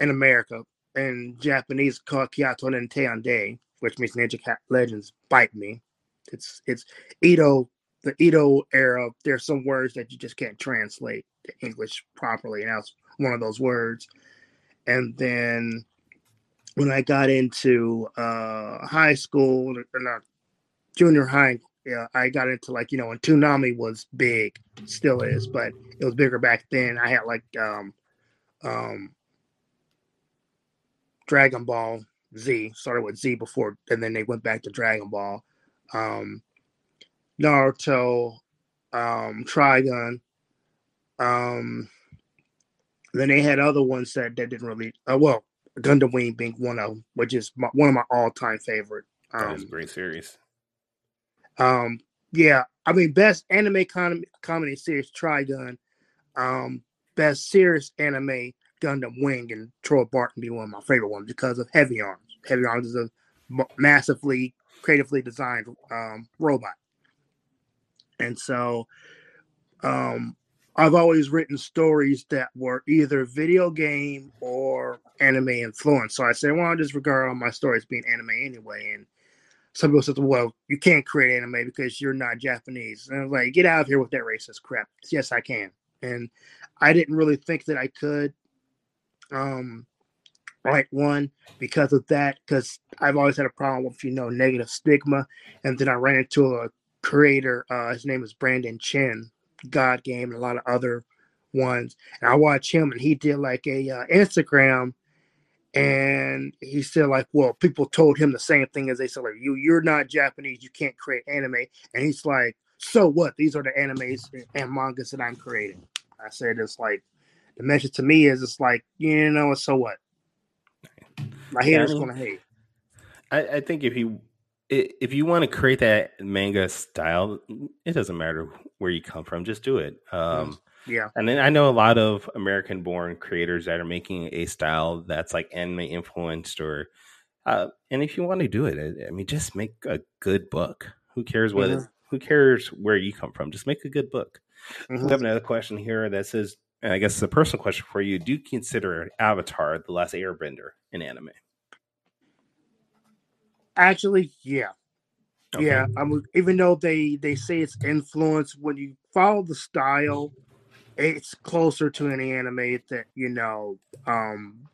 in 0.00 0.10
America. 0.10 0.62
In 0.96 1.36
Japanese, 1.38 2.00
called 2.00 2.32
Kyoto 2.32 2.68
which 3.78 3.98
means 3.98 4.12
Ninja 4.16 4.42
Cat 4.42 4.58
Legends 4.68 5.12
Bite 5.28 5.54
Me. 5.54 5.80
It's 6.32 6.62
it's 6.66 6.84
Edo, 7.22 7.70
the 8.02 8.14
Edo 8.18 8.62
era. 8.74 9.08
There's 9.24 9.46
some 9.46 9.64
words 9.64 9.94
that 9.94 10.10
you 10.10 10.18
just 10.18 10.36
can't 10.36 10.58
translate 10.58 11.24
English 11.60 12.04
properly, 12.14 12.62
and 12.62 12.70
that's 12.70 12.94
one 13.18 13.32
of 13.32 13.40
those 13.40 13.60
words. 13.60 14.08
And 14.86 15.16
then 15.16 15.84
when 16.74 16.90
I 16.90 17.02
got 17.02 17.30
into 17.30 18.08
uh, 18.16 18.86
high 18.86 19.14
school, 19.14 19.76
or 19.78 20.00
not 20.00 20.22
junior 20.96 21.26
high, 21.26 21.58
yeah, 21.84 22.06
I 22.14 22.28
got 22.28 22.48
into 22.48 22.72
like 22.72 22.92
you 22.92 22.98
know 22.98 23.08
when 23.08 23.18
Toonami 23.18 23.76
was 23.76 24.06
big, 24.16 24.58
still 24.84 25.22
is, 25.22 25.46
but 25.46 25.72
it 25.98 26.04
was 26.04 26.14
bigger 26.14 26.38
back 26.38 26.66
then. 26.70 26.98
I 26.98 27.08
had 27.08 27.24
like 27.26 27.44
um, 27.58 27.94
um, 28.62 29.14
Dragon 31.26 31.64
Ball 31.64 32.04
Z 32.36 32.72
started 32.74 33.02
with 33.02 33.16
Z 33.16 33.36
before, 33.36 33.76
and 33.88 34.02
then 34.02 34.12
they 34.12 34.22
went 34.24 34.42
back 34.42 34.62
to 34.62 34.70
Dragon 34.70 35.08
Ball. 35.08 35.42
Um, 35.92 36.42
Naruto, 37.40 38.34
um, 38.92 39.44
Trigun. 39.44 40.20
Um, 41.20 41.88
then 43.14 43.28
they 43.28 43.40
had 43.42 43.58
other 43.60 43.82
ones 43.82 44.12
that, 44.14 44.34
that 44.36 44.48
didn't 44.48 44.66
really. 44.66 44.92
Uh, 45.08 45.18
well, 45.18 45.44
Gundam 45.78 46.12
Wing 46.12 46.32
being 46.32 46.54
one 46.58 46.78
of 46.78 46.90
them, 46.90 47.04
which 47.14 47.34
is 47.34 47.52
my, 47.56 47.68
one 47.72 47.90
of 47.90 47.94
my 47.94 48.04
all 48.10 48.30
time 48.30 48.58
favorite. 48.58 49.04
That 49.32 49.52
is 49.54 49.62
a 49.62 49.64
Um, 49.66 49.70
great 49.70 49.90
series. 49.90 50.38
um, 51.58 51.98
yeah, 52.32 52.64
I 52.86 52.92
mean, 52.92 53.12
best 53.12 53.44
anime 53.50 53.84
com- 53.84 54.24
comedy 54.42 54.76
series 54.76 55.10
Trigun. 55.12 55.76
Um, 56.36 56.82
best 57.16 57.50
serious 57.50 57.92
anime 57.98 58.52
Gundam 58.80 59.22
Wing 59.22 59.52
and 59.52 59.70
Trowa 59.82 60.10
Barton 60.10 60.40
be 60.40 60.48
one 60.50 60.64
of 60.64 60.70
my 60.70 60.80
favorite 60.80 61.08
ones 61.08 61.26
because 61.26 61.58
of 61.58 61.68
Heavy 61.72 62.00
Arms. 62.00 62.22
Heavy 62.48 62.64
Arms 62.64 62.86
is 62.86 62.94
a 62.96 63.10
m- 63.50 63.66
massively 63.76 64.54
creatively 64.80 65.20
designed 65.20 65.66
um, 65.90 66.26
robot, 66.38 66.72
and 68.18 68.38
so 68.38 68.86
um, 69.82 70.34
I've 70.76 70.94
always 70.94 71.30
written 71.30 71.58
stories 71.58 72.24
that 72.30 72.48
were 72.54 72.82
either 72.88 73.24
video 73.24 73.70
game 73.70 74.32
or 74.40 75.00
anime 75.20 75.48
influenced. 75.48 76.16
So 76.16 76.24
I 76.24 76.32
said, 76.32 76.52
well, 76.52 76.66
I'll 76.66 76.76
just 76.76 76.94
regard 76.94 77.28
all 77.28 77.34
my 77.34 77.50
stories 77.50 77.84
being 77.84 78.04
anime 78.10 78.30
anyway. 78.30 78.92
And 78.94 79.06
some 79.72 79.90
people 79.90 80.02
said, 80.02 80.18
well, 80.18 80.54
you 80.68 80.78
can't 80.78 81.06
create 81.06 81.36
anime 81.36 81.64
because 81.66 82.00
you're 82.00 82.14
not 82.14 82.38
Japanese. 82.38 83.08
And 83.08 83.20
I 83.20 83.22
was 83.24 83.32
like, 83.32 83.52
get 83.52 83.66
out 83.66 83.82
of 83.82 83.86
here 83.88 84.00
with 84.00 84.10
that 84.10 84.22
racist 84.22 84.62
crap. 84.62 84.88
Yes, 85.10 85.32
I 85.32 85.40
can. 85.40 85.70
And 86.02 86.30
I 86.80 86.92
didn't 86.92 87.16
really 87.16 87.36
think 87.36 87.64
that 87.66 87.76
I 87.76 87.88
could. 87.88 88.32
Um, 89.32 89.86
like 90.64 90.88
one 90.90 91.30
because 91.58 91.92
of 91.92 92.06
that, 92.08 92.38
because 92.46 92.78
I've 92.98 93.16
always 93.16 93.36
had 93.36 93.46
a 93.46 93.50
problem 93.50 93.84
with 93.84 94.02
you 94.04 94.10
know 94.10 94.28
negative 94.28 94.68
stigma, 94.68 95.26
and 95.64 95.78
then 95.78 95.88
I 95.88 95.94
ran 95.94 96.16
into 96.16 96.54
a 96.54 96.68
creator. 97.02 97.64
Uh, 97.70 97.92
his 97.92 98.04
name 98.04 98.22
is 98.22 98.34
Brandon 98.34 98.78
Chen, 98.78 99.30
God 99.68 100.02
Game, 100.04 100.30
and 100.30 100.34
a 100.34 100.38
lot 100.38 100.56
of 100.56 100.62
other 100.66 101.04
ones. 101.52 101.96
And 102.20 102.30
I 102.30 102.34
watched 102.36 102.72
him, 102.72 102.92
and 102.92 103.00
he 103.00 103.14
did 103.14 103.36
like 103.38 103.66
a 103.66 103.90
uh, 103.90 104.06
Instagram, 104.06 104.94
and 105.74 106.54
he 106.60 106.82
said 106.82 107.06
like, 107.06 107.26
well, 107.32 107.52
people 107.54 107.86
told 107.86 108.18
him 108.18 108.32
the 108.32 108.38
same 108.38 108.66
thing 108.68 108.90
as 108.90 108.98
they 108.98 109.06
said 109.06 109.22
like, 109.22 109.34
you 109.40 109.54
you're 109.54 109.82
not 109.82 110.08
Japanese, 110.08 110.62
you 110.62 110.70
can't 110.70 110.96
create 110.98 111.22
anime, 111.28 111.54
and 111.94 112.04
he's 112.04 112.24
like, 112.24 112.56
so 112.78 113.08
what? 113.08 113.34
These 113.36 113.54
are 113.56 113.62
the 113.62 113.70
animes 113.78 114.22
and 114.54 114.72
mangas 114.72 115.10
that 115.10 115.20
I'm 115.20 115.36
creating. 115.36 115.82
I 116.24 116.30
said 116.30 116.58
it's 116.58 116.78
like 116.78 117.02
the 117.56 117.62
message 117.62 117.92
to 117.92 118.02
me 118.02 118.26
is 118.26 118.42
it's 118.42 118.58
like 118.60 118.84
you 118.98 119.30
know 119.30 119.54
so 119.54 119.76
what. 119.76 119.96
My 121.52 121.60
Yeah, 121.60 121.60
I 121.60 121.64
haters 121.64 121.90
mean- 121.90 122.00
gonna 122.00 122.14
hate. 122.14 122.40
I, 123.32 123.38
I 123.46 123.60
think 123.60 123.84
if 123.84 123.96
i- 123.96 124.18
if 124.70 125.12
you 125.12 125.26
want 125.26 125.42
to 125.42 125.48
create 125.48 125.80
that 125.80 126.12
manga 126.20 126.68
style, 126.68 127.40
it 127.84 127.92
doesn't 127.92 128.16
matter 128.16 128.48
where 128.78 128.90
you 128.90 129.02
come 129.02 129.24
from. 129.24 129.44
Just 129.44 129.62
do 129.62 129.78
it. 129.78 130.00
Um, 130.12 130.58
Yeah, 130.86 131.08
And 131.14 131.28
then 131.28 131.38
I 131.38 131.50
know 131.50 131.68
a 131.68 131.72
lot 131.72 131.98
of 131.98 132.28
American 132.34 132.82
born 132.82 133.16
creators 133.16 133.66
that 133.66 133.80
are 133.80 133.84
making 133.84 134.30
a 134.32 134.46
style 134.46 135.02
that's 135.02 135.34
like 135.34 135.50
anime 135.52 135.80
influenced 135.80 136.60
or 136.60 136.88
uh, 137.46 137.68
and 137.90 138.02
if 138.02 138.16
you 138.16 138.22
want 138.22 138.40
to 138.40 138.48
do 138.48 138.66
it, 138.66 139.06
I, 139.06 139.10
mean 139.10 139.26
just 139.26 139.54
make 139.54 139.74
a 139.86 140.00
good 140.20 140.48
book. 140.50 140.86
Who 141.14 141.24
cares 141.24 141.52
what 141.52 141.70
it, 141.70 141.80
who 142.10 142.18
cares 142.18 142.68
where 142.68 142.96
you 142.96 143.12
come 143.12 143.32
from? 143.32 143.50
Just 143.50 143.66
make 143.66 143.84
a 143.84 143.88
good 143.88 144.10
book. 144.10 144.40
Mhm. 144.88 145.04
We 145.04 145.10
have 145.10 145.20
another 145.20 145.40
question 145.40 145.76
here 145.76 146.08
that 146.08 146.26
says 146.26 146.56
and 146.82 146.92
I 146.92 146.98
guess 146.98 147.12
it's 147.12 147.22
a 147.22 147.28
personal 147.28 147.62
question 147.62 147.84
for 147.90 148.00
you. 148.00 148.18
Do 148.18 148.32
you 148.32 148.38
consider 148.38 149.10
Avatar 149.18 149.78
the 149.84 149.92
last 149.92 150.14
airbender 150.14 150.70
in 150.92 151.02
anime? 151.02 151.30
Actually, 153.76 154.32
yeah. 154.42 154.70
Okay. 155.54 155.66
Yeah, 155.66 155.86
I'm, 155.96 156.22
even 156.34 156.56
though 156.56 156.76
they 156.76 157.16
they 157.16 157.34
say 157.34 157.60
it's 157.60 157.76
influence, 157.84 158.56
when 158.56 158.76
you 158.76 158.96
follow 159.14 159.42
the 159.42 159.54
style, 159.54 160.32
it's 160.96 161.34
closer 161.34 161.90
to 161.90 162.08
an 162.08 162.20
anime 162.20 162.80
that 162.90 163.06
you 163.14 163.28
know, 163.30 163.78
um, 164.06 164.68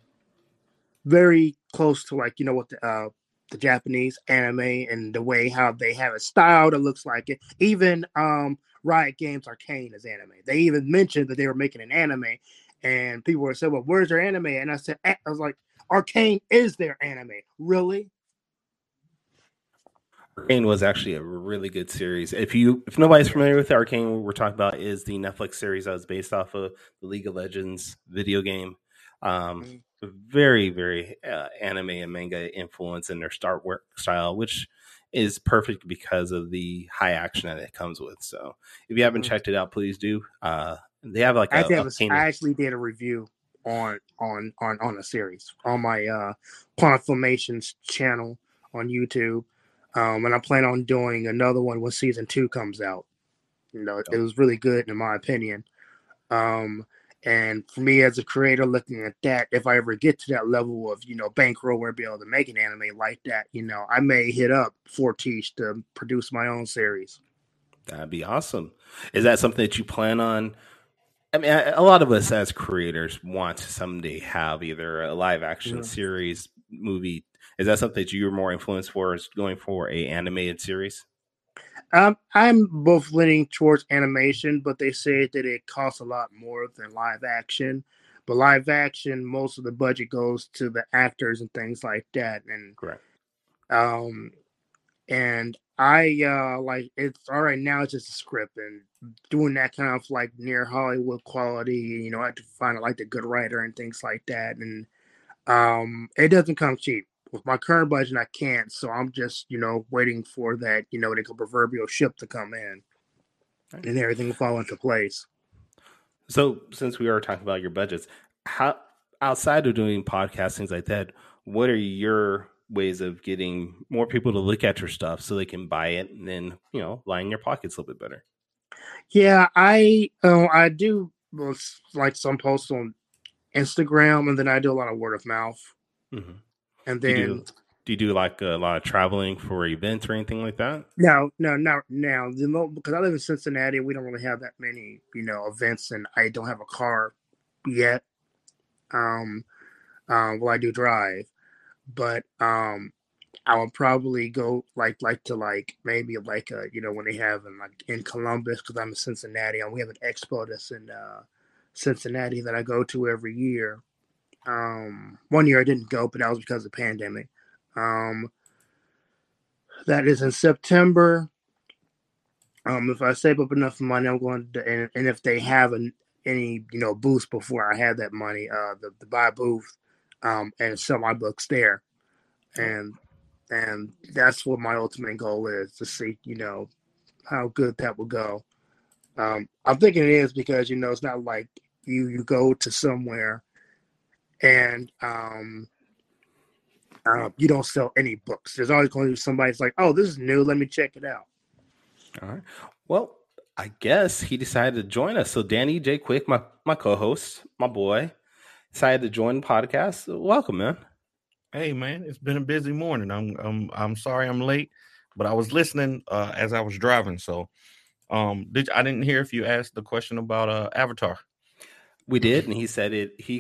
very 1.04 1.56
close 1.72 2.04
to 2.04 2.16
like 2.16 2.35
you 2.38 2.44
know 2.44 2.54
what 2.54 2.68
the 2.68 2.85
uh, 2.87 3.09
the 3.50 3.59
Japanese 3.59 4.18
anime 4.28 4.61
and 4.90 5.14
the 5.14 5.22
way 5.22 5.48
how 5.48 5.72
they 5.72 5.94
have 5.94 6.14
a 6.14 6.20
style 6.20 6.70
that 6.70 6.80
looks 6.80 7.06
like 7.06 7.28
it. 7.28 7.38
Even 7.61 8.04
um, 8.16 8.59
Riot 8.82 9.16
Games 9.18 9.46
Arcane 9.46 9.94
is 9.94 10.04
anime. 10.04 10.32
They 10.46 10.59
even 10.59 10.90
mentioned 10.90 11.28
that 11.28 11.37
they 11.38 11.46
were 11.46 11.54
making 11.54 11.82
an 11.82 11.92
anime, 11.92 12.24
and 12.82 13.24
people 13.24 13.42
were 13.42 13.54
saying, 13.54 13.72
"Well, 13.72 13.82
where's 13.82 14.09
their 14.09 14.20
anime?" 14.20 14.46
And 14.46 14.70
I 14.70 14.76
said, 14.76 14.98
I 15.04 15.16
was 15.26 15.38
like, 15.38 15.56
"Arcane 15.90 16.40
is 16.50 16.76
their 16.76 16.96
anime." 17.02 17.40
Really? 17.59 18.11
Arcane 20.38 20.66
was 20.66 20.83
actually 20.83 21.14
a 21.14 21.22
really 21.22 21.70
good 21.70 21.90
series. 21.90 22.33
If 22.33 22.55
you 22.55 22.83
if 22.87 22.99
nobody's 22.99 23.29
familiar 23.29 23.57
with 23.57 23.70
Arcane, 23.70 24.11
what 24.11 24.22
we're 24.22 24.33
talking 24.33 24.55
about 24.55 24.79
is 24.79 25.05
the 25.05 25.18
Netflix 25.18 25.55
series 25.55 25.87
that 25.87 25.92
was 25.92 26.05
based 26.05 26.33
off 26.33 26.55
of 26.55 26.72
the 27.01 27.07
League 27.07 27.27
of 27.27 27.35
Legends 27.35 27.96
video 28.09 28.42
game. 28.42 28.77
Um, 29.22 29.64
mm-hmm. 29.64 30.09
Very 30.29 30.68
very 30.68 31.16
uh, 31.25 31.49
anime 31.61 31.90
and 31.90 32.12
manga 32.12 32.55
influence 32.55 33.09
in 33.09 33.18
their 33.18 33.31
start 33.31 33.64
work 33.64 33.85
style, 33.96 34.37
which 34.37 34.68
is 35.12 35.38
perfect 35.38 35.88
because 35.88 36.33
of 36.33 36.51
the 36.51 36.87
high 36.92 37.12
action 37.12 37.49
that 37.49 37.59
it 37.59 37.72
comes 37.72 37.99
with. 37.99 38.18
So 38.20 38.57
if 38.90 38.99
you 38.99 39.05
haven't 39.05 39.22
mm-hmm. 39.22 39.31
checked 39.31 39.49
it 39.49 39.55
out, 39.55 39.72
please 39.72 39.96
do. 39.96 40.22
Uh, 40.42 40.77
they 41.03 41.20
have 41.20 41.37
like 41.37 41.55
I, 41.55 41.62
a, 41.62 41.83
a 41.83 42.09
I 42.11 42.27
actually 42.27 42.53
did 42.53 42.75
a 42.75 42.77
review 42.77 43.27
on 43.64 43.99
on 44.18 44.53
on 44.61 44.79
on 44.83 44.99
a 44.99 45.03
series 45.03 45.51
on 45.64 45.81
my 45.81 46.07
uh 46.07 46.35
Quantifimations 46.79 47.75
channel 47.83 48.38
on 48.75 48.88
YouTube 48.88 49.44
um, 49.96 50.26
and 50.26 50.35
I 50.35 50.38
plan 50.38 50.64
on 50.64 50.85
doing 50.85 51.26
another 51.26 51.61
one 51.61 51.80
when 51.80 51.90
season 51.90 52.26
two 52.26 52.48
comes 52.48 52.80
out. 52.80 53.06
You 53.72 53.82
know, 53.82 54.02
it 54.12 54.18
was 54.18 54.38
really 54.38 54.56
good 54.56 54.88
in 54.88 54.96
my 54.96 55.16
opinion. 55.16 55.64
Um, 56.30 56.87
and 57.24 57.68
for 57.70 57.80
me 57.80 58.02
as 58.02 58.18
a 58.18 58.24
creator, 58.24 58.66
looking 58.66 59.04
at 59.04 59.14
that, 59.22 59.48
if 59.50 59.66
I 59.66 59.76
ever 59.76 59.96
get 59.96 60.18
to 60.20 60.32
that 60.35 60.48
level 60.48 60.92
of, 60.92 61.02
you 61.04 61.16
know, 61.16 61.30
bankroll 61.30 61.80
where 61.80 61.90
I'll 61.90 61.94
be 61.94 62.04
able 62.04 62.20
to 62.20 62.26
make 62.26 62.48
an 62.48 62.59
anime 62.59 62.96
like 62.96 63.20
that, 63.24 63.48
you 63.52 63.62
know, 63.62 63.87
I 63.90 64.00
may 64.00 64.30
hit 64.30 64.52
up 64.52 64.74
Fortiche 64.87 65.54
to 65.56 65.82
produce 65.94 66.30
my 66.30 66.46
own 66.46 66.66
series. 66.66 67.20
That'd 67.87 68.11
be 68.11 68.22
awesome. 68.22 68.72
Is 69.12 69.24
that 69.24 69.38
something 69.38 69.64
that 69.64 69.78
you 69.78 69.85
plan 69.85 70.20
on? 70.20 70.54
I 71.32 71.38
mean, 71.38 71.50
a 71.50 71.82
lot 71.82 72.02
of 72.02 72.12
us 72.12 72.30
as 72.30 72.52
creators 72.52 73.22
want 73.24 73.59
to 73.59 73.72
someday 73.72 74.20
have 74.20 74.62
either 74.62 75.02
a 75.02 75.14
live 75.14 75.42
action 75.42 75.78
yeah. 75.78 75.82
series, 75.82 76.48
movie, 76.70 77.24
is 77.59 77.66
that 77.66 77.79
something 77.79 78.03
that 78.03 78.12
you're 78.12 78.31
more 78.31 78.53
influenced 78.53 78.90
for? 78.90 79.14
Is 79.14 79.29
going 79.35 79.57
for 79.57 79.90
a 79.90 80.07
animated 80.07 80.61
series? 80.61 81.05
Um, 81.92 82.16
I'm 82.35 82.66
both 82.71 83.12
leaning 83.12 83.47
towards 83.47 83.87
animation, 83.90 84.61
but 84.61 84.79
they 84.79 84.92
say 84.92 85.29
that 85.33 85.47
it 85.47 85.66
costs 85.66 86.01
a 86.01 86.05
lot 86.05 86.31
more 86.33 86.66
than 86.77 86.92
live 86.92 87.25
action. 87.25 87.85
But 88.27 88.37
live 88.37 88.69
action, 88.69 89.25
most 89.25 89.57
of 89.57 89.64
the 89.64 89.73
budget 89.73 90.11
goes 90.11 90.49
to 90.55 90.69
the 90.69 90.85
actors 90.92 91.40
and 91.40 91.53
things 91.53 91.85
like 91.85 92.07
that. 92.14 92.42
And 92.49 92.77
correct. 92.77 93.03
Um, 93.71 94.33
and 95.09 95.57
I 95.79 96.19
uh 96.25 96.61
like 96.61 96.90
it's 96.97 97.29
all 97.29 97.42
right 97.42 97.59
now. 97.59 97.83
It's 97.83 97.92
just 97.92 98.09
a 98.09 98.12
script 98.12 98.57
and 98.57 98.83
doing 99.31 99.55
that 99.55 99.77
kind 99.77 99.95
of 99.95 100.05
like 100.11 100.33
near 100.37 100.64
Hollywood 100.64 101.23
quality. 101.25 101.77
You 101.77 102.11
know, 102.11 102.21
I 102.21 102.27
have 102.27 102.35
to 102.37 102.42
find 102.42 102.79
like 102.81 102.99
a 103.01 103.05
good 103.05 103.25
writer 103.25 103.61
and 103.61 103.77
things 103.77 104.01
like 104.03 104.23
that. 104.27 104.57
And 104.57 104.87
um, 105.47 106.09
it 106.16 106.29
doesn't 106.29 106.57
come 106.57 106.77
cheap 106.77 107.07
with 107.37 107.46
my 107.46 107.57
current 107.57 107.90
budget, 107.90 108.16
I 108.16 108.27
can't. 108.38 108.70
So 108.72 108.90
I'm 108.90 109.12
just, 109.12 109.46
you 109.49 109.59
know, 109.59 109.87
waiting 109.90 110.25
for 110.25 110.57
that, 110.59 110.85
you 110.90 111.01
know, 111.01 111.14
the 111.14 111.22
proverbial 111.35 111.87
ship 111.87 112.16
to 112.18 112.27
come 112.27 112.55
in 112.55 112.83
and 113.72 113.99
everything 113.99 114.29
will 114.29 114.35
fall 114.35 114.59
into 114.59 114.77
place. 114.77 115.27
So 116.29 116.61
since 116.72 116.99
we 116.99 117.09
are 117.09 117.20
talking 117.20 117.42
about 117.42 117.61
your 117.61 117.70
budgets, 117.70 118.07
how 118.46 118.77
outside 119.20 119.66
of 119.66 119.75
doing 119.75 120.05
podcasts, 120.05 120.57
things 120.57 120.70
like 120.70 120.87
that, 120.87 121.12
what 121.44 121.70
are 121.70 121.77
your 121.77 122.49
ways 122.68 123.01
of 123.01 123.22
getting 123.22 123.75
more 123.90 124.07
people 124.07 124.33
to 124.33 124.38
look 124.38 124.64
at 124.64 124.81
your 124.81 124.88
stuff 124.88 125.20
so 125.20 125.37
they 125.37 125.44
can 125.44 125.68
buy 125.68 125.88
it 125.88 126.11
and 126.11 126.27
then, 126.27 126.59
you 126.72 126.81
know, 126.81 127.03
line 127.07 127.31
your 127.31 127.38
pockets 127.38 127.77
a 127.77 127.81
little 127.81 127.94
bit 127.94 128.01
better? 128.01 128.25
Yeah, 129.11 129.49
I 129.55 130.11
uh, 130.25 130.46
I 130.53 130.68
do 130.68 131.12
like 131.94 132.16
some 132.16 132.38
posts 132.38 132.70
on 132.70 132.94
Instagram 133.55 134.29
and 134.29 134.38
then 134.38 134.49
I 134.49 134.59
do 134.59 134.72
a 134.72 134.75
lot 134.75 134.88
of 134.92 134.99
word 134.99 135.14
of 135.14 135.27
mouth. 135.27 135.61
Mm-hmm. 136.14 136.33
And 136.87 137.03
then 137.03 137.14
do 137.14 137.20
you, 137.20 137.27
do, 137.27 137.44
do 137.85 137.92
you 137.92 137.96
do 137.96 138.12
like 138.12 138.42
a 138.42 138.57
lot 138.57 138.77
of 138.77 138.83
traveling 138.85 139.37
for 139.37 139.66
events 139.66 140.09
or 140.09 140.14
anything 140.14 140.42
like 140.42 140.59
that? 140.59 140.85
No, 140.96 141.31
no, 141.38 141.57
not 141.57 141.85
now. 141.88 142.31
Because 142.31 142.94
I 142.94 143.01
live 143.01 143.12
in 143.12 143.18
Cincinnati, 143.18 143.81
we 143.81 143.94
don't 143.94 144.05
really 144.05 144.25
have 144.25 144.40
that 144.40 144.53
many, 144.59 145.01
you 145.14 145.22
know, 145.22 145.46
events, 145.46 145.90
and 145.90 146.07
I 146.16 146.29
don't 146.29 146.49
have 146.49 146.61
a 146.61 146.66
car 146.66 147.14
yet. 147.66 148.03
Um, 148.92 149.44
um, 150.09 150.40
well, 150.40 150.55
I 150.55 150.59
do 150.59 150.72
drive, 150.72 151.27
but 151.92 152.25
um, 152.40 152.92
I 153.46 153.59
would 153.59 153.75
probably 153.75 154.29
go 154.29 154.64
like 154.77 155.03
like 155.03 155.25
to 155.25 155.37
like 155.37 155.77
maybe 155.85 156.16
like 156.18 156.51
a 156.51 156.66
you 156.72 156.81
know 156.81 156.92
when 156.92 157.07
they 157.07 157.16
have 157.16 157.44
in 157.46 157.59
like 157.59 157.85
in 157.88 158.03
Columbus 158.03 158.62
because 158.62 158.77
I'm 158.77 158.88
in 158.88 158.94
Cincinnati 158.94 159.61
and 159.61 159.72
we 159.72 159.81
have 159.81 159.90
an 159.90 159.96
expo 160.05 160.46
that's 160.49 160.70
in 160.70 160.90
uh, 160.90 161.22
Cincinnati 161.75 162.40
that 162.42 162.55
I 162.55 162.62
go 162.62 162.85
to 162.85 163.09
every 163.09 163.35
year. 163.35 163.81
Um, 164.46 165.18
one 165.28 165.46
year 165.46 165.61
I 165.61 165.64
didn't 165.64 165.90
go, 165.90 166.09
but 166.09 166.20
that 166.20 166.30
was 166.30 166.38
because 166.38 166.64
of 166.64 166.72
the 166.72 166.76
pandemic. 166.76 167.28
Um, 167.76 168.30
that 169.87 170.06
is 170.06 170.22
in 170.22 170.32
September. 170.32 171.28
Um, 172.66 172.90
if 172.90 173.02
I 173.02 173.12
save 173.12 173.40
up 173.40 173.52
enough 173.52 173.80
money, 173.80 174.09
I'm 174.09 174.18
going 174.18 174.48
to, 174.54 174.68
and, 174.68 174.90
and 174.94 175.09
if 175.09 175.22
they 175.22 175.40
have 175.40 175.72
an, 175.72 175.92
any, 176.26 176.64
you 176.72 176.80
know, 176.80 176.94
boost 176.94 177.30
before 177.30 177.72
I 177.72 177.76
have 177.78 177.98
that 177.98 178.12
money, 178.12 178.48
uh, 178.50 178.74
the, 178.80 178.90
the 179.00 179.06
buy 179.06 179.30
booth, 179.30 179.76
um, 180.22 180.52
and 180.61 180.78
sell 180.78 180.98
my 180.98 181.14
books 181.14 181.46
there. 181.48 181.82
And, 182.56 182.94
and 183.50 183.92
that's 184.14 184.46
what 184.46 184.61
my 184.61 184.76
ultimate 184.76 185.16
goal 185.18 185.46
is 185.48 185.72
to 185.74 185.87
see, 185.87 186.18
you 186.24 186.37
know, 186.37 186.68
how 187.24 187.48
good 187.48 187.76
that 187.78 187.98
will 187.98 188.06
go. 188.06 188.44
Um, 189.18 189.48
I'm 189.64 189.78
thinking 189.78 190.04
it 190.04 190.11
is 190.11 190.32
because, 190.32 190.70
you 190.70 190.76
know, 190.76 190.90
it's 190.90 191.02
not 191.02 191.24
like 191.24 191.48
you, 191.85 192.09
you 192.09 192.24
go 192.24 192.54
to 192.54 192.70
somewhere 192.70 193.42
and 194.42 194.90
um, 195.03 195.68
uh, 197.07 197.31
you 197.37 197.49
don't 197.49 197.66
sell 197.66 197.92
any 197.96 198.16
books. 198.16 198.57
There's 198.57 198.70
always 198.70 198.88
going 198.88 199.07
to 199.07 199.12
be 199.12 199.16
somebody's 199.16 199.61
like, 199.61 199.75
"Oh, 199.79 199.92
this 199.92 200.09
is 200.09 200.18
new. 200.18 200.42
Let 200.42 200.57
me 200.57 200.66
check 200.66 200.96
it 200.96 201.05
out." 201.05 201.25
All 202.22 202.29
right. 202.29 202.42
Well, 202.88 203.16
I 203.57 203.70
guess 203.81 204.20
he 204.20 204.37
decided 204.37 204.77
to 204.77 204.83
join 204.83 205.16
us. 205.16 205.31
So 205.31 205.42
Danny 205.42 205.81
J. 205.81 205.99
Quick, 205.99 206.29
my 206.29 206.42
my 206.64 206.75
co-host, 206.75 207.42
my 207.59 207.68
boy, 207.68 208.11
decided 208.72 209.03
to 209.03 209.09
join 209.09 209.40
the 209.40 209.46
podcast. 209.46 210.07
Welcome, 210.18 210.59
man. 210.59 210.77
Hey, 211.53 211.72
man. 211.72 212.05
It's 212.07 212.18
been 212.18 212.37
a 212.37 212.42
busy 212.42 212.72
morning. 212.72 213.11
I'm 213.11 213.37
I'm 213.38 213.70
I'm 213.72 213.96
sorry 213.96 214.29
I'm 214.29 214.40
late, 214.40 214.70
but 215.16 215.27
I 215.27 215.33
was 215.33 215.53
listening 215.53 216.03
uh, 216.09 216.33
as 216.37 216.53
I 216.53 216.61
was 216.61 216.77
driving. 216.77 217.18
So, 217.18 217.49
um, 218.11 218.46
did 218.53 218.68
I 218.70 218.83
didn't 218.83 219.03
hear 219.03 219.20
if 219.20 219.33
you 219.33 219.46
asked 219.46 219.75
the 219.75 219.83
question 219.83 220.18
about 220.18 220.49
uh 220.49 220.70
Avatar. 220.75 221.18
We 222.09 222.20
did, 222.20 222.44
and 222.44 222.55
he 222.55 222.68
said 222.68 222.92
it. 222.92 223.14
He 223.18 223.35